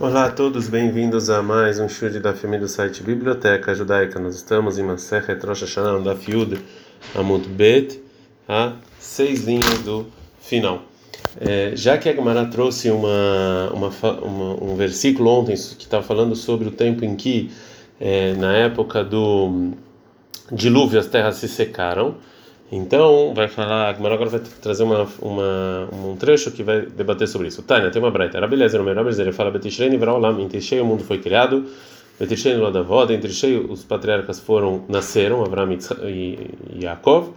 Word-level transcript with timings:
Olá 0.00 0.26
a 0.26 0.30
todos, 0.30 0.68
bem-vindos 0.68 1.28
a 1.28 1.42
mais 1.42 1.80
um 1.80 1.88
show 1.88 2.08
da 2.08 2.32
família 2.32 2.60
do 2.60 2.68
site 2.68 3.02
Biblioteca 3.02 3.74
Judaica. 3.74 4.20
Nós 4.20 4.36
estamos 4.36 4.78
em 4.78 4.84
Masechet 4.84 5.44
Rosh 5.44 5.62
Hashanah 5.62 5.98
da 5.98 6.14
Fiud 6.14 6.56
Amut 7.16 7.48
Bet, 7.48 8.00
a 8.48 8.74
seis 9.00 9.42
linhas 9.42 9.80
do 9.80 10.06
final. 10.40 10.84
É, 11.40 11.72
já 11.74 11.98
que 11.98 12.08
a 12.08 12.14
Gemara 12.14 12.46
trouxe 12.46 12.92
uma, 12.92 13.72
uma, 13.74 13.88
uma, 13.88 14.64
um 14.64 14.76
versículo 14.76 15.30
ontem 15.30 15.56
que 15.56 15.82
estava 15.82 16.04
falando 16.04 16.36
sobre 16.36 16.68
o 16.68 16.70
tempo 16.70 17.04
em 17.04 17.16
que, 17.16 17.50
é, 18.00 18.34
na 18.34 18.52
época 18.52 19.02
do 19.02 19.72
dilúvio, 20.52 21.00
as 21.00 21.08
terras 21.08 21.38
se 21.38 21.48
secaram, 21.48 22.18
então, 22.70 23.32
vai 23.34 23.48
falar, 23.48 23.88
agora 23.88 24.26
vai 24.26 24.40
trazer 24.60 24.82
uma, 24.82 25.08
uma, 25.22 25.88
um 25.90 26.16
trecho 26.16 26.50
que 26.50 26.62
vai 26.62 26.82
debater 26.82 27.26
sobre 27.26 27.48
isso. 27.48 27.62
Tânia, 27.62 27.90
tem 27.90 28.00
uma 28.00 28.10
breita. 28.10 28.38
Rabelezer, 28.38 28.80
o 28.80 28.84
melhor 28.84 29.06
ele 29.08 29.32
fala: 29.32 29.50
Betishrei 29.50 29.88
Nivraolam, 29.88 30.38
em 30.38 30.48
Tishrei 30.48 30.80
o 30.80 30.84
mundo 30.84 31.02
foi 31.02 31.18
criado, 31.18 31.64
Betishrei 32.20 32.54
no 32.56 32.64
Lodavod, 32.64 33.10
em 33.12 33.18
Tishrei 33.18 33.56
os 33.56 33.84
patriarcas 33.84 34.38
foram, 34.38 34.84
nasceram, 34.86 35.42
Avraham 35.42 35.78
e 36.04 36.38
Yaakov. 36.82 37.32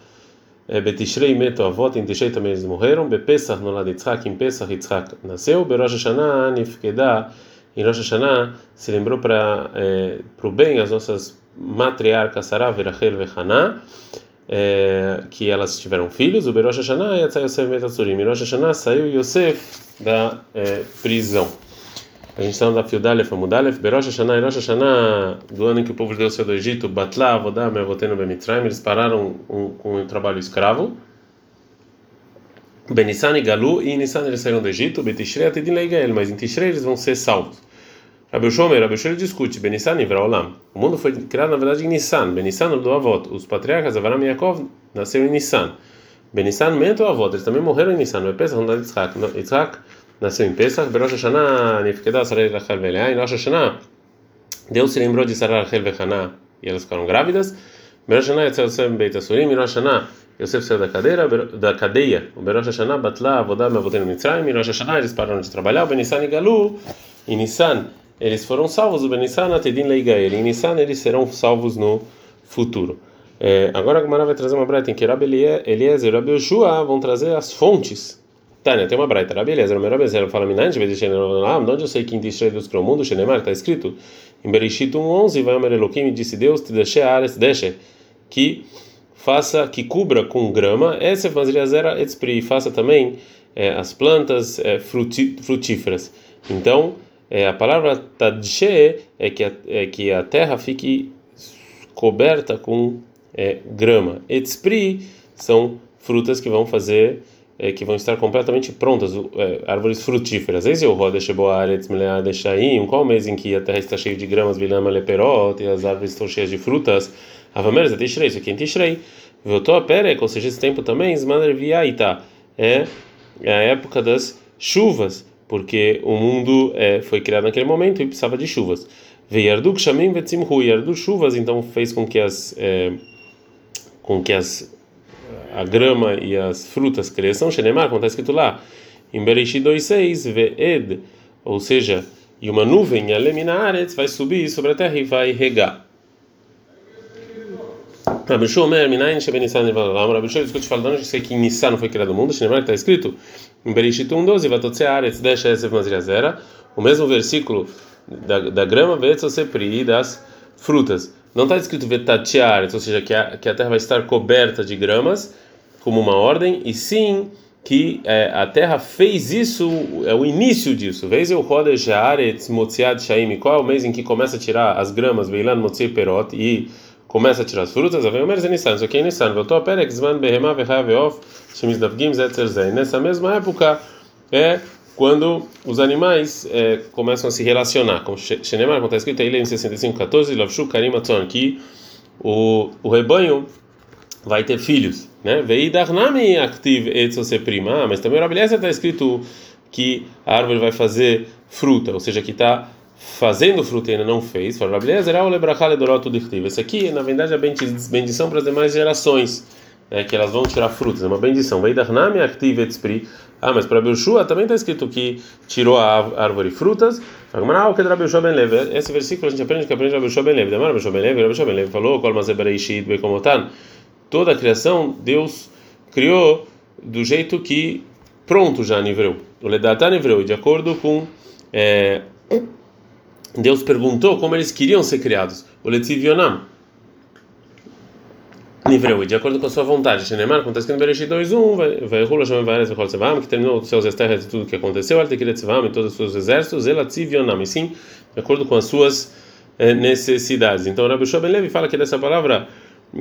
É, 0.67 0.81
Betishrei 0.81 1.33
meto 1.33 1.63
avot, 1.63 1.97
em 1.97 2.05
Tishrei 2.05 2.29
também 2.29 2.51
eles 2.51 2.65
morreram. 2.65 3.07
Bepesach 3.07 3.61
no 3.61 3.71
lado 3.71 3.89
Yitzhak, 3.89 4.27
em 4.27 4.35
Pesach 4.35 4.69
Yitzhak 4.69 5.15
nasceu. 5.23 5.63
Berosh 5.63 5.93
Hashanah, 5.93 6.51
Nifkedah, 6.51 7.31
em 7.77 7.85
Rosh 7.85 7.99
Hashanah 7.99 8.53
se 8.75 8.91
lembrou 8.91 9.19
para 9.19 9.71
é, 9.75 10.19
o 10.43 10.51
bem 10.51 10.79
as 10.79 10.91
nossas 10.91 11.39
matriarcas 11.57 12.47
Sarah, 12.47 12.71
Verachel 12.71 13.21
e 13.21 13.27
Haná 13.33 13.81
é, 14.51 15.23
que 15.29 15.49
elas 15.49 15.79
tiveram 15.79 16.09
filhos, 16.09 16.45
o 16.45 16.51
Berosh 16.51 16.77
Hashanah 16.77 17.17
e 17.17 17.23
Atzai 17.23 17.43
Yosef 17.43 17.69
Metatsurim. 17.69 18.17
Berosh 18.17 18.41
Hashanah 18.41 18.73
saiu 18.73 19.07
Yosef 19.07 19.79
da 20.01 20.41
é, 20.53 20.83
prisão. 21.01 21.47
A 22.37 22.41
gente 22.41 22.53
está 22.53 22.65
no 22.65 22.75
Dafio 22.75 22.99
Dalef, 22.99 23.33
Amudalef, 23.33 23.79
Berosh 23.79 24.07
Hashanah 24.07 24.37
e 24.37 24.41
Rosh 24.41 24.55
Hashanah, 24.55 25.39
do 25.53 25.65
ano 25.65 25.79
em 25.79 25.83
que 25.85 25.91
o 25.91 25.93
povo 25.93 26.11
de 26.11 26.19
Deus 26.19 26.33
saiu 26.33 26.47
do 26.47 26.53
Egito, 26.53 26.89
Batla, 26.89 27.35
Avodá, 27.35 27.69
Meavoteno, 27.71 28.15
Bemitraim, 28.17 28.65
eles 28.65 28.79
pararam 28.79 29.35
um, 29.49 29.69
com 29.69 30.01
o 30.01 30.05
trabalho 30.05 30.39
escravo. 30.39 30.97
Benissan 32.89 33.37
e 33.37 33.41
Galu, 33.41 33.81
e 33.81 33.95
Nissan 33.95 34.27
eles 34.27 34.41
saíram 34.41 34.61
do 34.61 34.67
Egito, 34.67 35.01
Betishrei, 35.01 35.47
Atedin 35.47 35.71
Leigael, 35.71 36.13
mas 36.13 36.29
em 36.29 36.35
Tishrei 36.35 36.69
eles 36.69 36.83
vão 36.83 36.97
ser 36.97 37.15
salvos. 37.15 37.61
Rabi 38.31 38.49
Shomer, 38.49 38.81
Rabi 38.81 38.95
Shomer 38.95 39.17
discute 39.17 39.59
Benissan 39.59 39.99
e 40.01 40.05
Vraolam. 40.05 40.55
O 40.73 40.79
mundo 40.79 40.97
foi 40.97 41.11
criado 41.11 41.49
na 41.49 41.57
verdade 41.57 41.83
em 41.83 41.89
Nissan. 41.89 42.33
Benissan 42.33 42.77
do 42.77 42.89
avot. 42.93 43.27
Os 43.29 43.45
patriarcas 43.45 43.97
Avaram 43.97 44.23
e 44.23 44.27
Yaakov 44.27 44.69
nasceram 44.95 45.25
em 45.25 45.31
Nissan. 45.31 45.73
Benissan 46.31 46.77
mente 46.77 47.01
o 47.01 47.07
avot. 47.07 47.33
Eles 47.33 47.43
também 47.43 47.61
morreram 47.61 47.91
em 47.91 47.97
Nissan. 47.97 48.21
Não 48.21 48.29
é 48.29 48.33
Pesach, 48.33 48.61
não 48.61 48.73
é 48.73 48.77
Yitzhak. 48.77 49.19
Yitzhak 49.35 49.79
nasceu 50.21 50.47
em 50.47 50.53
Pesach. 50.53 50.89
Berosh 50.89 51.11
Hashanah, 51.11 51.83
Nifkedah, 51.83 52.23
Sarai 52.23 52.47
Rachel 52.47 52.79
Velea. 52.79 53.11
Em 53.11 53.19
Rosh 53.19 53.31
Hashanah, 53.31 53.79
Deus 54.69 54.93
se 54.93 54.99
lembrou 54.99 55.25
de 55.25 55.35
Sarai 55.35 55.63
Rachel 55.63 55.83
Vechaná 55.83 56.31
e 56.63 56.69
elas 56.69 56.85
ficaram 56.85 57.05
grávidas. 57.05 57.53
Berosh 58.07 58.29
Hashanah, 58.29 58.63
Yosef 58.63 58.95
Beit 58.95 59.17
Asurim. 59.17 59.51
Em 59.51 59.55
Rosh 59.55 59.75
Hashanah, 59.75 60.07
Yosef 60.39 60.63
saiu 60.63 60.79
da 60.79 60.87
cadeira, 60.87 61.27
da 61.27 61.73
cadeia. 61.73 62.29
O 62.37 62.41
Berosh 62.41 62.67
Hashanah, 62.67 62.97
Batla, 62.97 63.39
Avodá, 63.39 63.69
Meavotem 63.69 64.05
Mitzrayim. 64.05 64.47
Em 64.47 64.53
Rosh 64.53 64.67
Hashanah, 64.67 64.99
eles 64.99 65.11
pararam 65.11 65.41
de 65.41 65.51
trabalhar. 65.51 65.85
Benissan 65.85 66.23
e 66.23 66.27
Galu. 66.27 66.79
Em 67.27 67.35
Nissan, 67.35 67.87
eles 68.21 68.45
foram 68.45 68.67
salvos, 68.67 69.05
Benissan 69.07 69.53
Atedin 69.53 69.83
Leigael. 69.83 70.31
Em 70.33 70.43
Nissan 70.43 70.79
eles 70.79 70.99
serão 70.99 71.25
salvos 71.25 71.75
no 71.75 72.01
futuro. 72.43 72.99
É, 73.39 73.71
agora 73.73 73.97
a 73.97 74.03
Gemara 74.03 74.23
vai 74.23 74.35
trazer 74.35 74.55
uma 74.55 74.67
breita 74.67 74.91
em 74.91 74.93
que 74.93 75.03
Rabi 75.03 75.25
Eliezer 75.25 76.13
e 76.13 76.15
Rabi 76.15 76.33
Yoshua 76.33 76.83
vão 76.83 76.99
trazer 76.99 77.35
as 77.35 77.51
fontes. 77.51 78.21
Tânia, 78.63 78.87
tem 78.87 78.95
uma 78.95 79.07
breita. 79.07 79.33
Rabi 79.33 79.53
Eliezer, 79.53 79.81
Rabi 79.81 79.95
Eliezer 79.95 80.29
fala, 80.29 80.45
Minante, 80.45 80.77
de 80.77 81.71
onde 81.71 81.81
eu 81.81 81.87
sei 81.87 82.03
que 82.03 82.15
em 82.15 82.19
Tishrei 82.19 82.51
dos 82.51 82.67
Cromundo, 82.67 83.03
Shenemar, 83.03 83.39
está 83.39 83.51
escrito, 83.51 83.95
em 84.45 84.51
Bereshit 84.51 84.91
1.11, 84.91 85.41
vai 85.41 85.55
Amer 85.55 85.71
Elohim, 85.71 86.13
disse 86.13 86.37
Deus, 86.37 86.61
te 86.61 86.71
deixe 86.71 87.01
ares, 87.01 87.35
deixe, 87.35 87.73
que 88.29 88.63
faça, 89.15 89.67
que 89.67 89.83
cubra 89.83 90.23
com 90.23 90.51
grama, 90.51 90.99
Esef 91.01 91.35
Mazriazera 91.35 91.99
Etzpri, 91.99 92.43
faça 92.43 92.69
também 92.69 93.15
é, 93.55 93.69
as 93.71 93.93
plantas 93.93 94.59
é, 94.59 94.77
frutíferas. 94.77 96.13
Então, 96.47 96.93
é, 97.31 97.47
a 97.47 97.53
palavra 97.53 97.95
tadshe 97.95 98.99
é 99.17 99.29
que 99.29 99.41
a, 99.45 99.51
é 99.65 99.85
que 99.85 100.11
a 100.11 100.21
terra 100.21 100.57
fique 100.57 101.13
coberta 101.95 102.57
com 102.57 102.99
é, 103.33 103.59
grama. 103.65 104.21
Etspri 104.27 104.99
são 105.33 105.79
frutas 105.97 106.41
que 106.41 106.49
vão 106.49 106.65
fazer 106.65 107.23
é, 107.57 107.71
que 107.71 107.85
vão 107.85 107.95
estar 107.95 108.17
completamente 108.17 108.73
prontas, 108.73 109.13
é, 109.15 109.61
árvores 109.65 110.03
frutíferas. 110.03 110.65
Esse 110.65 110.83
é 110.83 110.87
o 110.89 110.93
roda 110.93 111.19
qual 112.87 113.05
mês 113.05 113.27
em 113.27 113.35
que 113.37 113.55
a 113.55 113.61
terra 113.61 113.79
está 113.79 113.95
cheia 113.95 114.15
de 114.15 114.27
gramas, 114.27 114.57
vilama 114.57 114.89
leperot, 114.89 115.63
e 115.63 115.67
as 115.67 115.85
árvores 115.85 116.11
estão 116.11 116.27
cheias 116.27 116.49
de 116.49 116.57
frutas. 116.57 117.13
Avameres 117.55 117.93
é 117.93 117.97
tishrei, 117.97 118.27
isso 118.27 118.39
aqui 118.39 118.51
é 118.51 118.55
tishrei. 118.55 118.99
Voltou 119.45 119.75
a 119.75 119.81
perec, 119.81 120.21
ou 120.21 120.27
seja, 120.27 120.49
esse 120.49 120.59
tempo 120.59 120.83
também, 120.83 121.15
zmaner 121.15 121.55
viaita, 121.55 122.21
é 122.57 122.85
a 123.45 123.61
época 123.61 124.01
das 124.01 124.37
chuvas 124.59 125.25
porque 125.51 125.99
o 126.03 126.15
mundo 126.15 126.71
é, 126.75 127.01
foi 127.01 127.19
criado 127.19 127.43
naquele 127.43 127.65
momento 127.65 128.01
e 128.01 128.05
precisava 128.05 128.37
de 128.37 128.47
chuvas. 128.47 128.87
Veiarduk 129.29 129.81
shamim 129.81 130.13
vetzimhu, 130.13 130.63
yardu 130.63 130.95
chuvas, 130.95 131.35
então 131.35 131.61
fez 131.61 131.91
com 131.91 132.07
que 132.07 132.21
as 132.21 132.55
é, 132.57 132.93
com 134.01 134.23
que 134.23 134.31
as 134.31 134.73
a 135.53 135.65
grama 135.65 136.13
e 136.13 136.37
as 136.37 136.65
frutas 136.65 137.09
cresçam, 137.09 137.51
Shenemar, 137.51 137.89
como 137.89 137.97
está 137.97 138.07
escrito 138.07 138.31
lá, 138.31 138.63
em 139.13 139.25
Bereshit 139.25 139.61
2:6, 139.61 140.31
ve'ed, 140.31 140.99
ou 141.43 141.59
seja, 141.59 142.05
e 142.41 142.49
uma 142.49 142.63
nuvem, 142.63 143.13
aleminaretz, 143.13 143.93
vai 143.93 144.07
subir 144.07 144.47
sobre 144.47 144.71
a 144.71 144.75
terra 144.75 144.97
e 144.97 145.03
vai 145.03 145.33
regar. 145.33 145.85
Rabi 148.27 148.47
Shomer, 148.47 148.89
Minayin 148.89 149.19
Shebenissan 149.19 149.63
Nivalam, 149.63 150.13
Rabi 150.13 150.27
Shomer 150.29 150.43
discute 150.43 150.67
falando 150.67 150.99
que 151.01 151.33
em 151.33 151.39
Nissan 151.39 151.77
foi 151.77 151.89
criado 151.89 152.11
o 152.11 152.13
mundo, 152.13 152.33
Shenemar 152.33 152.61
está 152.61 152.73
escrito 152.73 153.15
em 153.65 153.73
Bereshit 153.73 154.09
1:12, 154.09 154.47
Vatotsearetz 154.47 155.19
Desha 155.19 155.49
Esef 155.49 155.73
Mazriazera, 155.73 156.39
o 156.75 156.81
mesmo 156.81 157.07
versículo 157.07 157.67
da, 158.07 158.39
da 158.49 158.65
grama 158.65 158.97
Vetzosepri 158.97 159.83
das 159.83 160.23
frutas. 160.57 161.13
Não 161.33 161.43
está 161.43 161.57
escrito 161.57 161.87
Vetatiaretz, 161.87 162.73
ou 162.73 162.79
seja, 162.79 163.01
que 163.01 163.13
a, 163.13 163.37
que 163.37 163.47
a 163.47 163.55
terra 163.55 163.69
vai 163.69 163.77
estar 163.77 164.05
coberta 164.05 164.63
de 164.63 164.75
gramas, 164.75 165.33
como 165.79 165.99
uma 165.99 166.15
ordem, 166.15 166.61
e 166.65 166.73
sim 166.73 167.29
que 167.63 168.01
é, 168.03 168.31
a 168.33 168.47
terra 168.47 168.79
fez 168.79 169.31
isso, 169.31 169.69
é 170.05 170.15
o 170.15 170.25
início 170.25 170.75
disso. 170.75 171.07
Vez 171.07 171.29
eu 171.29 171.41
roda 171.41 171.75
Jaaretz 171.77 172.49
Motziad 172.49 172.99
Shaim, 173.01 173.37
qual 173.37 173.59
é 173.59 173.61
o 173.61 173.63
mês 173.63 173.85
em 173.85 173.91
que 173.91 174.01
começa 174.01 174.35
a 174.35 174.39
tirar 174.39 174.77
as 174.77 174.91
gramas, 174.91 175.29
Veilan 175.29 175.55
Motzei 175.55 175.87
Perot, 175.87 176.35
e 176.35 176.69
começa 177.11 177.41
a 177.41 177.45
tirar 177.45 177.63
as 177.63 177.73
frutas, 177.73 178.05
Avei 178.05 178.21
Omer 178.21 178.39
Zenissan, 178.39 178.75
isso 178.75 178.85
aqui 178.85 178.99
é 178.99 179.03
Nissan, 179.03 179.33
voltou 179.33 179.57
a 179.57 179.61
Perek, 179.61 179.91
Zman 179.91 180.17
Behemah 180.17 180.53
Vechaveof, 180.53 181.19
Shemizdavgim 181.53 182.13
Zetzerzei. 182.13 182.71
Nessa 182.71 183.01
mesma 183.01 183.35
época 183.35 183.81
é 184.31 184.61
quando 184.95 185.45
os 185.65 185.77
animais 185.81 186.47
é, 186.49 186.79
começam 186.93 187.27
a 187.27 187.31
se 187.31 187.43
relacionar. 187.43 188.05
Como 188.05 188.17
Shenemar, 188.17 188.75
como 188.75 188.85
está 188.85 188.95
escrito 188.95 189.21
aí 189.21 189.27
em 189.27 189.43
65:14, 189.43 190.37
Lavshu 190.37 190.67
Karim 190.67 190.95
Atzon, 190.95 191.27
que 191.27 191.59
o, 192.17 192.69
o 192.81 192.87
rebanho 192.87 193.45
vai 194.23 194.45
ter 194.45 194.57
filhos, 194.57 195.09
né? 195.21 195.41
Veidarnami 195.41 196.37
active 196.37 196.97
etzose 196.97 197.39
prima, 197.39 197.87
mas 197.87 197.99
também 197.99 198.19
o 198.19 198.21
Rabeleza 198.21 198.55
está 198.55 198.69
escrito 198.69 199.19
que 199.69 200.07
a 200.25 200.37
árvore 200.37 200.59
vai 200.59 200.71
fazer 200.71 201.27
fruta, 201.49 201.91
ou 201.91 201.99
seja, 201.99 202.21
que 202.21 202.31
está 202.31 202.69
fazendo 203.03 203.63
fruta 203.63 203.91
ainda 203.91 204.05
não 204.05 204.21
fez, 204.21 204.59
esse 206.45 206.61
aqui, 206.61 206.91
na 206.91 207.01
verdade, 207.01 207.33
é 207.33 207.35
a 207.35 207.39
bendição 207.39 208.29
para 208.29 208.39
as 208.39 208.45
demais 208.45 208.73
gerações, 208.73 209.45
né, 209.89 210.03
que 210.03 210.15
elas 210.15 210.31
vão 210.31 210.43
tirar 210.43 210.69
frutas, 210.69 211.03
é 211.03 211.07
uma 211.07 211.17
bendição. 211.17 211.61
Ah, 213.41 213.51
mas 213.53 213.65
para 213.65 213.81
Belshua 213.81 214.23
também 214.23 214.43
está 214.43 214.53
escrito 214.53 214.87
que 214.87 215.19
tirou 215.47 215.77
a 215.77 216.11
árvore 216.15 216.51
frutas. 216.51 217.01
Esse 218.73 218.91
versículo 218.91 219.27
a 219.27 219.31
gente 219.31 219.41
aprende 219.41 219.65
que 219.65 219.73
aprende 219.73 219.95
Rabbi 219.95 220.21
Ben 220.21 220.35
Levi. 220.35 220.55
Rabbi 220.55 220.91
Ben 220.91 221.01
Levi, 221.01 221.21
Rabbi 221.21 221.45
Ben 221.45 221.55
Levi 221.55 221.71
falou, 221.71 221.99
toda 224.11 224.31
a 224.31 224.35
criação 224.35 224.95
Deus 225.03 225.49
criou 225.91 226.47
do 226.83 227.03
jeito 227.03 227.39
que 227.39 227.83
pronto 228.27 228.63
já 228.63 228.79
hebreu. 228.79 229.17
O 229.41 229.47
Ledatan 229.47 229.95
hebreu, 229.95 230.23
de 230.23 230.33
acordo 230.33 230.75
com 230.75 231.07
é, 231.51 232.01
Deus 233.37 233.63
perguntou 233.63 234.17
como 234.17 234.35
eles 234.35 234.51
queriam 234.51 234.83
ser 234.83 234.99
criados. 234.99 235.45
O 235.63 235.69
Letivionam. 235.69 236.41
Nivreu, 238.67 239.03
de 239.05 239.15
acordo 239.15 239.39
com 239.39 239.47
a 239.47 239.49
sua 239.49 239.63
vontade. 239.63 240.05
Shenemar, 240.05 240.41
acontece 240.41 240.67
que 240.67 240.73
no 240.73 240.79
Bereshit 240.79 241.09
2.1, 241.09 241.87
vai 241.87 242.03
Rula 242.03 242.25
Shem 242.25 242.43
Vares 242.43 242.69
Vechol 242.69 242.87
Tzevam, 242.87 243.19
que 243.19 243.27
terminou 243.27 243.59
os 243.59 243.67
seus 243.67 243.95
terras 243.95 244.25
e 244.25 244.27
tudo 244.27 244.43
o 244.43 244.45
que 244.45 244.55
aconteceu, 244.55 244.99
Altekiret 244.99 245.41
e 245.41 245.69
todos 245.69 245.91
os 245.91 245.97
seus 245.97 246.15
exércitos, 246.15 246.67
Elativionam, 246.67 247.41
e 247.41 247.47
sim, 247.47 247.71
de 248.13 248.19
acordo 248.19 248.45
com 248.45 248.55
as 248.55 248.65
suas 248.65 249.13
eh, 249.57 249.73
necessidades. 249.73 250.67
Então, 250.67 250.87
Rabbi 250.87 251.05
Shoben 251.05 251.31
Levi 251.31 251.49
fala 251.49 251.67
que 251.67 251.75
dessa 251.75 251.97
palavra, 251.97 252.47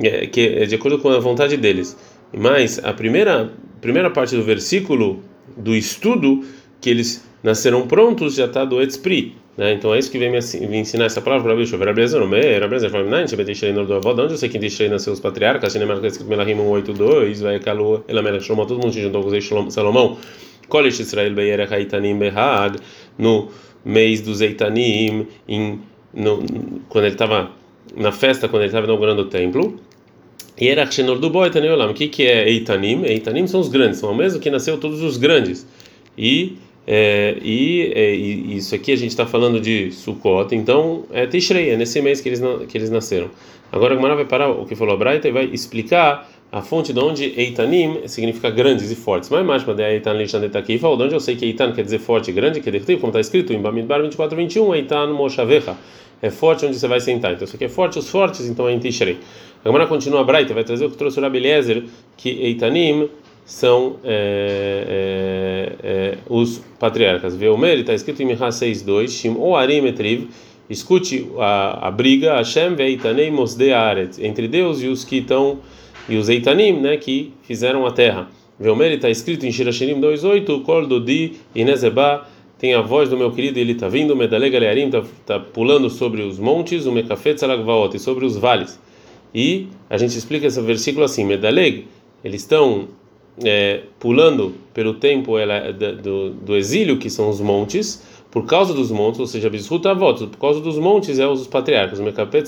eh, 0.02 0.26
que 0.26 0.40
é 0.40 0.64
de 0.64 0.74
acordo 0.74 0.98
com 0.98 1.10
a 1.10 1.18
vontade 1.18 1.56
deles. 1.58 1.96
Mas 2.32 2.82
a 2.82 2.92
primeira, 2.94 3.52
primeira 3.82 4.10
parte 4.10 4.34
do 4.34 4.42
versículo, 4.42 5.22
do 5.56 5.74
estudo, 5.74 6.42
que 6.80 6.88
eles 6.88 7.22
nasceram 7.42 7.86
prontos, 7.86 8.34
já 8.34 8.46
está 8.46 8.64
do 8.64 8.80
Etzpri 8.82 9.34
Né? 9.56 9.72
Então 9.72 9.94
é 9.94 9.98
isso 9.98 10.10
que 10.10 10.18
vem 10.18 10.30
me, 10.30 10.38
ensinar 10.78 11.06
essa 11.06 11.20
palavra 11.20 11.54
para 11.54 11.84
Rabi 11.84 12.00
Rabi 12.00 12.12
não 12.18 12.28
me, 12.28 12.58
Rabi 12.58 12.74
Lezer 12.74 12.90
fala, 12.90 13.04
não, 13.04 13.26
Shebe 13.26 13.44
Tishrei 13.44 13.72
no 13.72 13.86
do 13.86 13.94
avó, 13.94 14.12
de 14.12 14.22
onde 14.22 14.34
eu 14.34 14.38
sei 14.38 14.48
que 14.48 14.58
Tishrei 14.58 14.88
nasceu 14.88 15.12
os 15.12 15.20
patriarcas, 15.20 15.72
Shene 15.72 15.86
Melech 15.86 16.06
escrito 16.06 16.28
Melachim 16.28 16.56
182, 16.56 17.40
vai 17.40 17.58
Kalu, 17.58 18.04
Elamelech 18.08 18.44
Shlomo, 18.44 18.66
todo 18.66 18.80
mundo 18.80 18.92
se 18.92 19.02
juntou 19.02 19.22
com 19.22 19.70
Salomão, 19.70 20.18
Kolish 20.68 21.02
Israel 21.02 21.34
Beirech 21.34 21.72
Haitanim 21.72 22.18
Behag, 22.18 22.78
no 23.18 23.48
mês 23.84 24.20
dos 24.20 24.40
Eitanim, 24.40 25.26
em, 25.48 25.80
no, 26.14 26.44
quando 26.88 27.04
ele 27.04 27.14
estava 27.14 27.50
na 27.96 28.12
festa, 28.12 28.48
quando 28.48 28.62
ele 28.62 28.68
estava 28.68 28.86
inaugurando 28.86 29.22
o 29.22 29.24
templo, 29.26 29.78
e 30.58 30.68
era 30.68 30.84
do 30.84 31.30
Boi 31.30 31.48
O 31.48 31.94
que 31.94 32.08
que 32.08 32.26
é 32.26 32.48
Eitanim? 32.48 33.04
Eitanim 33.04 33.46
são 33.46 33.60
os 33.60 33.68
grandes, 33.68 33.98
são 33.98 34.12
o 34.12 34.14
mesmo 34.14 34.40
que 34.40 34.50
nasceu 34.50 34.76
todos 34.78 35.00
os 35.02 35.16
grandes. 35.16 35.66
E 36.18 36.58
é, 36.86 37.36
e, 37.42 37.92
é, 37.94 38.14
e, 38.14 38.56
isso 38.56 38.74
aqui 38.74 38.92
a 38.92 38.96
gente 38.96 39.10
está 39.10 39.26
falando 39.26 39.60
de 39.60 39.92
Sukkot, 39.92 40.54
então 40.54 41.04
é 41.12 41.26
Tishrei, 41.26 41.70
é 41.70 41.76
nesse 41.76 42.00
mês 42.00 42.20
que 42.20 42.28
eles, 42.28 42.40
que 42.68 42.76
eles 42.76 42.90
nasceram. 42.90 43.30
Agora 43.72 43.94
a 43.94 44.14
vai 44.14 44.24
parar 44.24 44.50
o 44.50 44.66
que 44.66 44.74
falou 44.74 44.94
a 44.94 44.96
Braita 44.96 45.28
e 45.28 45.30
vai 45.30 45.44
explicar 45.44 46.28
a 46.50 46.60
fonte 46.60 46.92
de 46.92 46.98
onde 46.98 47.32
Eitanim 47.36 48.08
significa 48.08 48.50
grandes 48.50 48.90
e 48.90 48.96
fortes. 48.96 49.30
Mas 49.30 49.46
mais 49.46 49.62
para 49.62 49.92
Eitan 49.92 50.16
de 50.16 51.02
onde 51.04 51.14
eu 51.14 51.20
sei 51.20 51.36
que 51.36 51.44
Eitan 51.44 51.72
quer 51.72 51.84
dizer 51.84 52.00
forte 52.00 52.30
e 52.30 52.34
grande, 52.34 52.60
que 52.60 52.68
é 52.68 52.96
como 52.96 53.08
está 53.08 53.20
escrito 53.20 53.52
em 53.52 53.60
Bamidbar 53.60 54.02
24, 54.02 54.36
21, 54.36 54.74
Eitan 54.74 55.12
Moshavecha. 55.12 55.76
É 56.20 56.28
forte 56.28 56.66
onde 56.66 56.76
você 56.76 56.88
vai 56.88 57.00
sentar. 57.00 57.32
Então 57.32 57.44
isso 57.44 57.54
aqui 57.54 57.64
é 57.64 57.68
forte, 57.68 57.98
os 57.98 58.08
fortes, 58.08 58.46
então 58.46 58.68
é 58.68 58.72
em 58.72 58.78
Tishrei. 58.78 59.18
A 59.64 59.68
Gemara 59.68 59.86
continua 59.86 60.20
a 60.20 60.24
Braita, 60.24 60.52
vai 60.52 60.64
trazer 60.64 60.84
o 60.84 60.90
que 60.90 60.96
trouxe 60.96 61.18
o 61.18 61.22
Rabi 61.22 61.38
Eliezer, 61.38 61.84
que 62.16 62.28
Eitanim 62.28 63.08
são 63.50 63.96
é, 64.04 65.74
é, 65.82 65.88
é, 65.88 66.18
os 66.28 66.62
patriarcas. 66.78 67.34
Veomer, 67.34 67.80
está 67.80 67.92
escrito 67.92 68.22
em 68.22 68.26
Mihá 68.26 68.48
6.2, 68.48 69.08
Shim 69.08 69.34
o 69.36 69.56
Arim 69.56 69.84
etriv, 69.86 70.28
escute 70.70 71.26
a, 71.36 71.88
a 71.88 71.90
briga, 71.90 72.36
Hashem 72.36 72.76
veitanei 72.76 73.28
mosde 73.28 73.72
aret, 73.72 74.24
entre 74.24 74.46
Deus 74.46 74.80
e 74.80 74.86
os 74.86 75.04
que 75.04 75.16
estão, 75.16 75.58
e 76.08 76.16
os 76.16 76.28
eitanim, 76.28 76.74
né, 76.74 76.96
que 76.96 77.32
fizeram 77.42 77.84
a 77.84 77.90
terra. 77.90 78.28
Veomer, 78.58 78.92
está 78.92 79.10
escrito 79.10 79.44
em 79.44 79.50
Shirashirim 79.50 80.00
2.8, 80.00 80.62
Kol 80.62 80.86
Dodi 80.86 81.32
Inezeba, 81.52 82.28
tem 82.56 82.74
a 82.74 82.80
voz 82.80 83.08
do 83.08 83.18
meu 83.18 83.32
querido, 83.32 83.58
ele 83.58 83.72
está 83.72 83.88
vindo, 83.88 84.14
Medalega 84.14 84.60
Learim, 84.60 84.86
está 84.86 85.02
tá 85.26 85.40
pulando 85.40 85.90
sobre 85.90 86.22
os 86.22 86.38
montes, 86.38 86.86
o 86.86 86.92
Mekafet 86.92 87.40
e 87.94 87.98
sobre 87.98 88.24
os 88.24 88.36
vales. 88.36 88.78
E 89.34 89.66
a 89.88 89.98
gente 89.98 90.16
explica 90.16 90.46
esse 90.46 90.60
versículo 90.60 91.04
assim, 91.04 91.24
Medaleg, 91.24 91.88
eles 92.22 92.42
estão 92.42 92.99
é, 93.44 93.82
pulando 93.98 94.54
pelo 94.74 94.94
tempo 94.94 95.38
ela, 95.38 95.72
do, 95.72 96.30
do 96.30 96.56
exílio, 96.56 96.98
que 96.98 97.08
são 97.08 97.28
os 97.28 97.40
montes, 97.40 98.02
por 98.30 98.46
causa 98.46 98.72
dos 98.72 98.90
montes, 98.90 99.20
ou 99.20 99.26
seja, 99.26 99.48
Avot, 99.48 100.26
por 100.26 100.38
causa 100.38 100.60
dos 100.60 100.78
montes 100.78 101.18
é 101.18 101.26
os 101.26 101.46
patriarcas, 101.46 101.98
Mekapet 102.00 102.46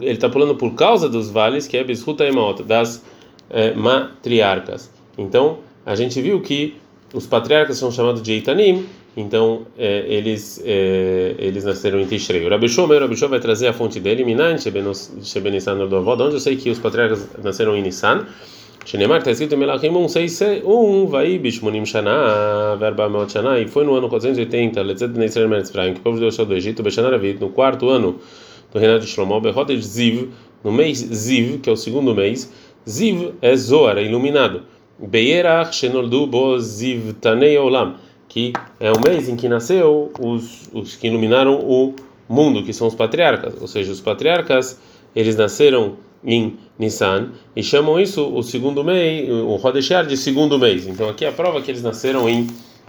ele 0.00 0.12
está 0.12 0.28
pulando 0.28 0.56
por 0.56 0.74
causa 0.74 1.08
dos 1.08 1.30
vales, 1.30 1.66
que 1.66 1.76
é 1.76 1.84
Bizhuta 1.84 2.24
Emaot, 2.24 2.62
das 2.62 3.04
é, 3.48 3.72
matriarcas. 3.72 4.90
Então, 5.16 5.58
a 5.86 5.94
gente 5.94 6.20
viu 6.20 6.40
que 6.40 6.74
os 7.14 7.26
patriarcas 7.26 7.78
são 7.78 7.90
chamados 7.90 8.22
de 8.22 8.32
Eitanim, 8.32 8.86
então 9.16 9.66
é, 9.76 10.04
eles 10.08 10.62
é, 10.64 11.34
eles 11.38 11.64
nasceram 11.64 12.00
em 12.00 12.06
Tishrei. 12.06 12.44
O 12.46 12.50
Rabi 12.50 12.68
Shomer, 12.68 13.02
vai 13.28 13.40
trazer 13.40 13.68
a 13.68 13.72
fonte 13.72 13.98
dele, 14.00 14.24
Minan, 14.24 14.56
Shebenissan 14.58 15.82
Avó, 15.82 16.14
onde 16.14 16.34
eu 16.34 16.40
sei 16.40 16.56
que 16.56 16.70
os 16.70 16.78
patriarcas 16.78 17.28
nasceram 17.42 17.76
em 17.76 17.82
Nissan, 17.82 18.26
Shenemar 18.84 19.18
está 19.18 19.30
escrito 19.30 19.54
em 19.54 19.58
Melachim 19.58 19.90
1, 19.90 21.06
vai 21.06 21.38
Bishmonim 21.38 21.84
Shana, 21.84 22.76
verba 22.76 23.08
Meot 23.08 23.34
e 23.62 23.68
foi 23.68 23.84
no 23.84 23.94
ano 23.94 24.08
480, 24.08 24.82
Letzet 24.82 25.12
Bnei 25.12 25.26
Israel 25.26 25.48
Meretz 25.48 25.70
Praim, 25.70 25.92
que 25.92 26.00
o 26.00 26.02
povo 26.02 26.16
de 26.16 26.22
Deus 26.22 26.36
do 26.36 26.54
Egito, 26.54 26.82
Beshana 26.82 27.10
Ravit, 27.10 27.38
no 27.40 27.50
quarto 27.50 27.90
ano 27.90 28.18
do 28.72 28.78
reinado 28.78 29.00
de 29.00 29.06
Shlomo, 29.06 29.38
Bechodesh 29.40 29.84
Ziv, 29.84 30.30
no 30.64 30.72
mês 30.72 30.98
Ziv, 30.98 31.58
que 31.58 31.68
é 31.68 31.72
o 31.72 31.76
segundo 31.76 32.14
mês, 32.14 32.50
Ziv 32.88 33.34
é 33.42 33.54
Zoar, 33.54 33.98
é 33.98 34.02
iluminado. 34.02 34.62
Beierach 34.98 35.74
Shenoldu 35.74 36.26
Bo 36.26 36.58
Ziv 36.58 37.12
Tanei 37.20 37.58
Olam, 37.58 37.96
que 38.28 38.52
é 38.80 38.90
o 38.90 39.00
mês 39.00 39.28
em 39.28 39.36
que 39.36 39.48
nasceu 39.48 40.10
os, 40.18 40.70
os 40.72 40.96
que 40.96 41.06
iluminaram 41.06 41.60
o 41.60 41.94
mundo, 42.28 42.64
que 42.64 42.72
são 42.72 42.86
os 42.86 42.94
patriarcas, 42.94 43.60
ou 43.60 43.68
seja, 43.68 43.92
os 43.92 44.00
patriarcas, 44.00 44.80
eles 45.14 45.36
nasceram 45.36 45.96
em 46.24 46.58
Nissan 46.78 47.30
e 47.54 47.62
chamam 47.62 47.98
isso 47.98 48.26
o 48.26 48.42
segundo 48.42 48.84
mês, 48.84 49.28
o 49.30 49.56
Rodeshar 49.56 50.06
de 50.06 50.16
segundo 50.16 50.58
mês. 50.58 50.86
Então 50.86 51.08
aqui 51.08 51.24
é 51.24 51.28
a 51.28 51.32
prova 51.32 51.60
que 51.60 51.70
eles 51.70 51.82
nasceram 51.82 52.28
em 52.28 52.46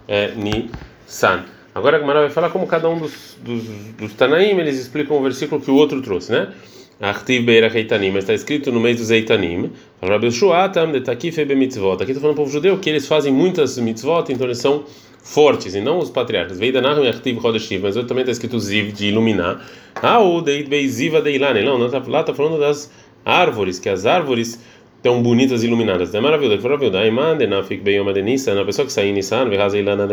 é, 0.08 0.34
Nissan. 0.36 1.46
Agora 1.74 1.98
a 1.98 2.00
Gemara 2.00 2.22
vai 2.22 2.30
falar 2.30 2.50
como 2.50 2.68
cada 2.68 2.90
um 2.90 3.00
dos, 3.00 3.38
dos, 3.42 3.64
dos 3.98 4.14
Tanaim 4.14 4.60
eles 4.60 4.78
explicam 4.78 5.18
o 5.18 5.24
versículo 5.24 5.62
que 5.62 5.72
o 5.72 5.76
outro 5.76 6.02
trouxe, 6.02 6.32
né? 6.32 6.54
Artiv 7.00 7.46
Beira 7.46 7.68
Reitanim, 7.68 8.12
mas 8.12 8.24
está 8.24 8.34
escrito 8.34 8.72
no 8.72 8.80
mês 8.80 8.98
dos 8.98 9.10
Eitanim. 9.10 9.72
Aqui 10.02 10.12
está 10.12 12.22
falando 12.22 12.34
o 12.34 12.36
povo 12.36 12.52
judeu 12.52 12.78
que 12.78 12.90
eles 12.92 13.08
fazem 13.08 13.34
muitas 13.34 13.76
mitzvot, 13.80 14.26
então 14.30 14.46
eles 14.46 14.60
são 14.60 14.84
fortes, 15.24 15.74
e 15.74 15.82
não 15.82 15.98
os 15.98 16.12
patriarcas. 16.12 16.60
Veidanahum 16.60 17.08
Artiv 17.08 17.40
Rodeshiv, 17.40 17.82
mas 17.82 17.96
também 18.06 18.20
está 18.20 18.32
escrito 18.32 18.60
Ziv, 18.60 18.92
de 18.92 19.08
iluminar. 19.08 19.68
Ah, 19.96 20.20
o 20.20 20.42
Deit 20.42 20.70
Beiziva 20.70 21.22
Deilane. 21.22 21.64
Não, 21.64 21.78
lá 21.78 22.22
está 22.22 22.36
falando 22.36 22.60
das 22.60 22.92
árvores, 23.26 23.80
que 23.80 23.90
as 23.90 24.06
árvores 24.06 24.60
estão 24.98 25.22
bonitas 25.22 25.64
e 25.64 25.68
iluminadas. 25.68 26.14
É 26.14 26.22
maravilhoso. 26.22 26.58
Que 26.58 26.64
maravilhoso. 26.64 26.98
Aí 26.98 27.12
manda 27.12 27.46
na 27.48 27.64
fique 27.64 27.84
bem 27.84 28.00
uma 28.00 28.14
denissa, 28.14 28.54
na 28.54 28.64
pessoa 28.64 28.86
que 28.86 28.94
sai 28.94 29.08
em 29.08 29.14
Nissan, 29.14 29.50
vê 29.50 29.58
razeilana 29.58 30.08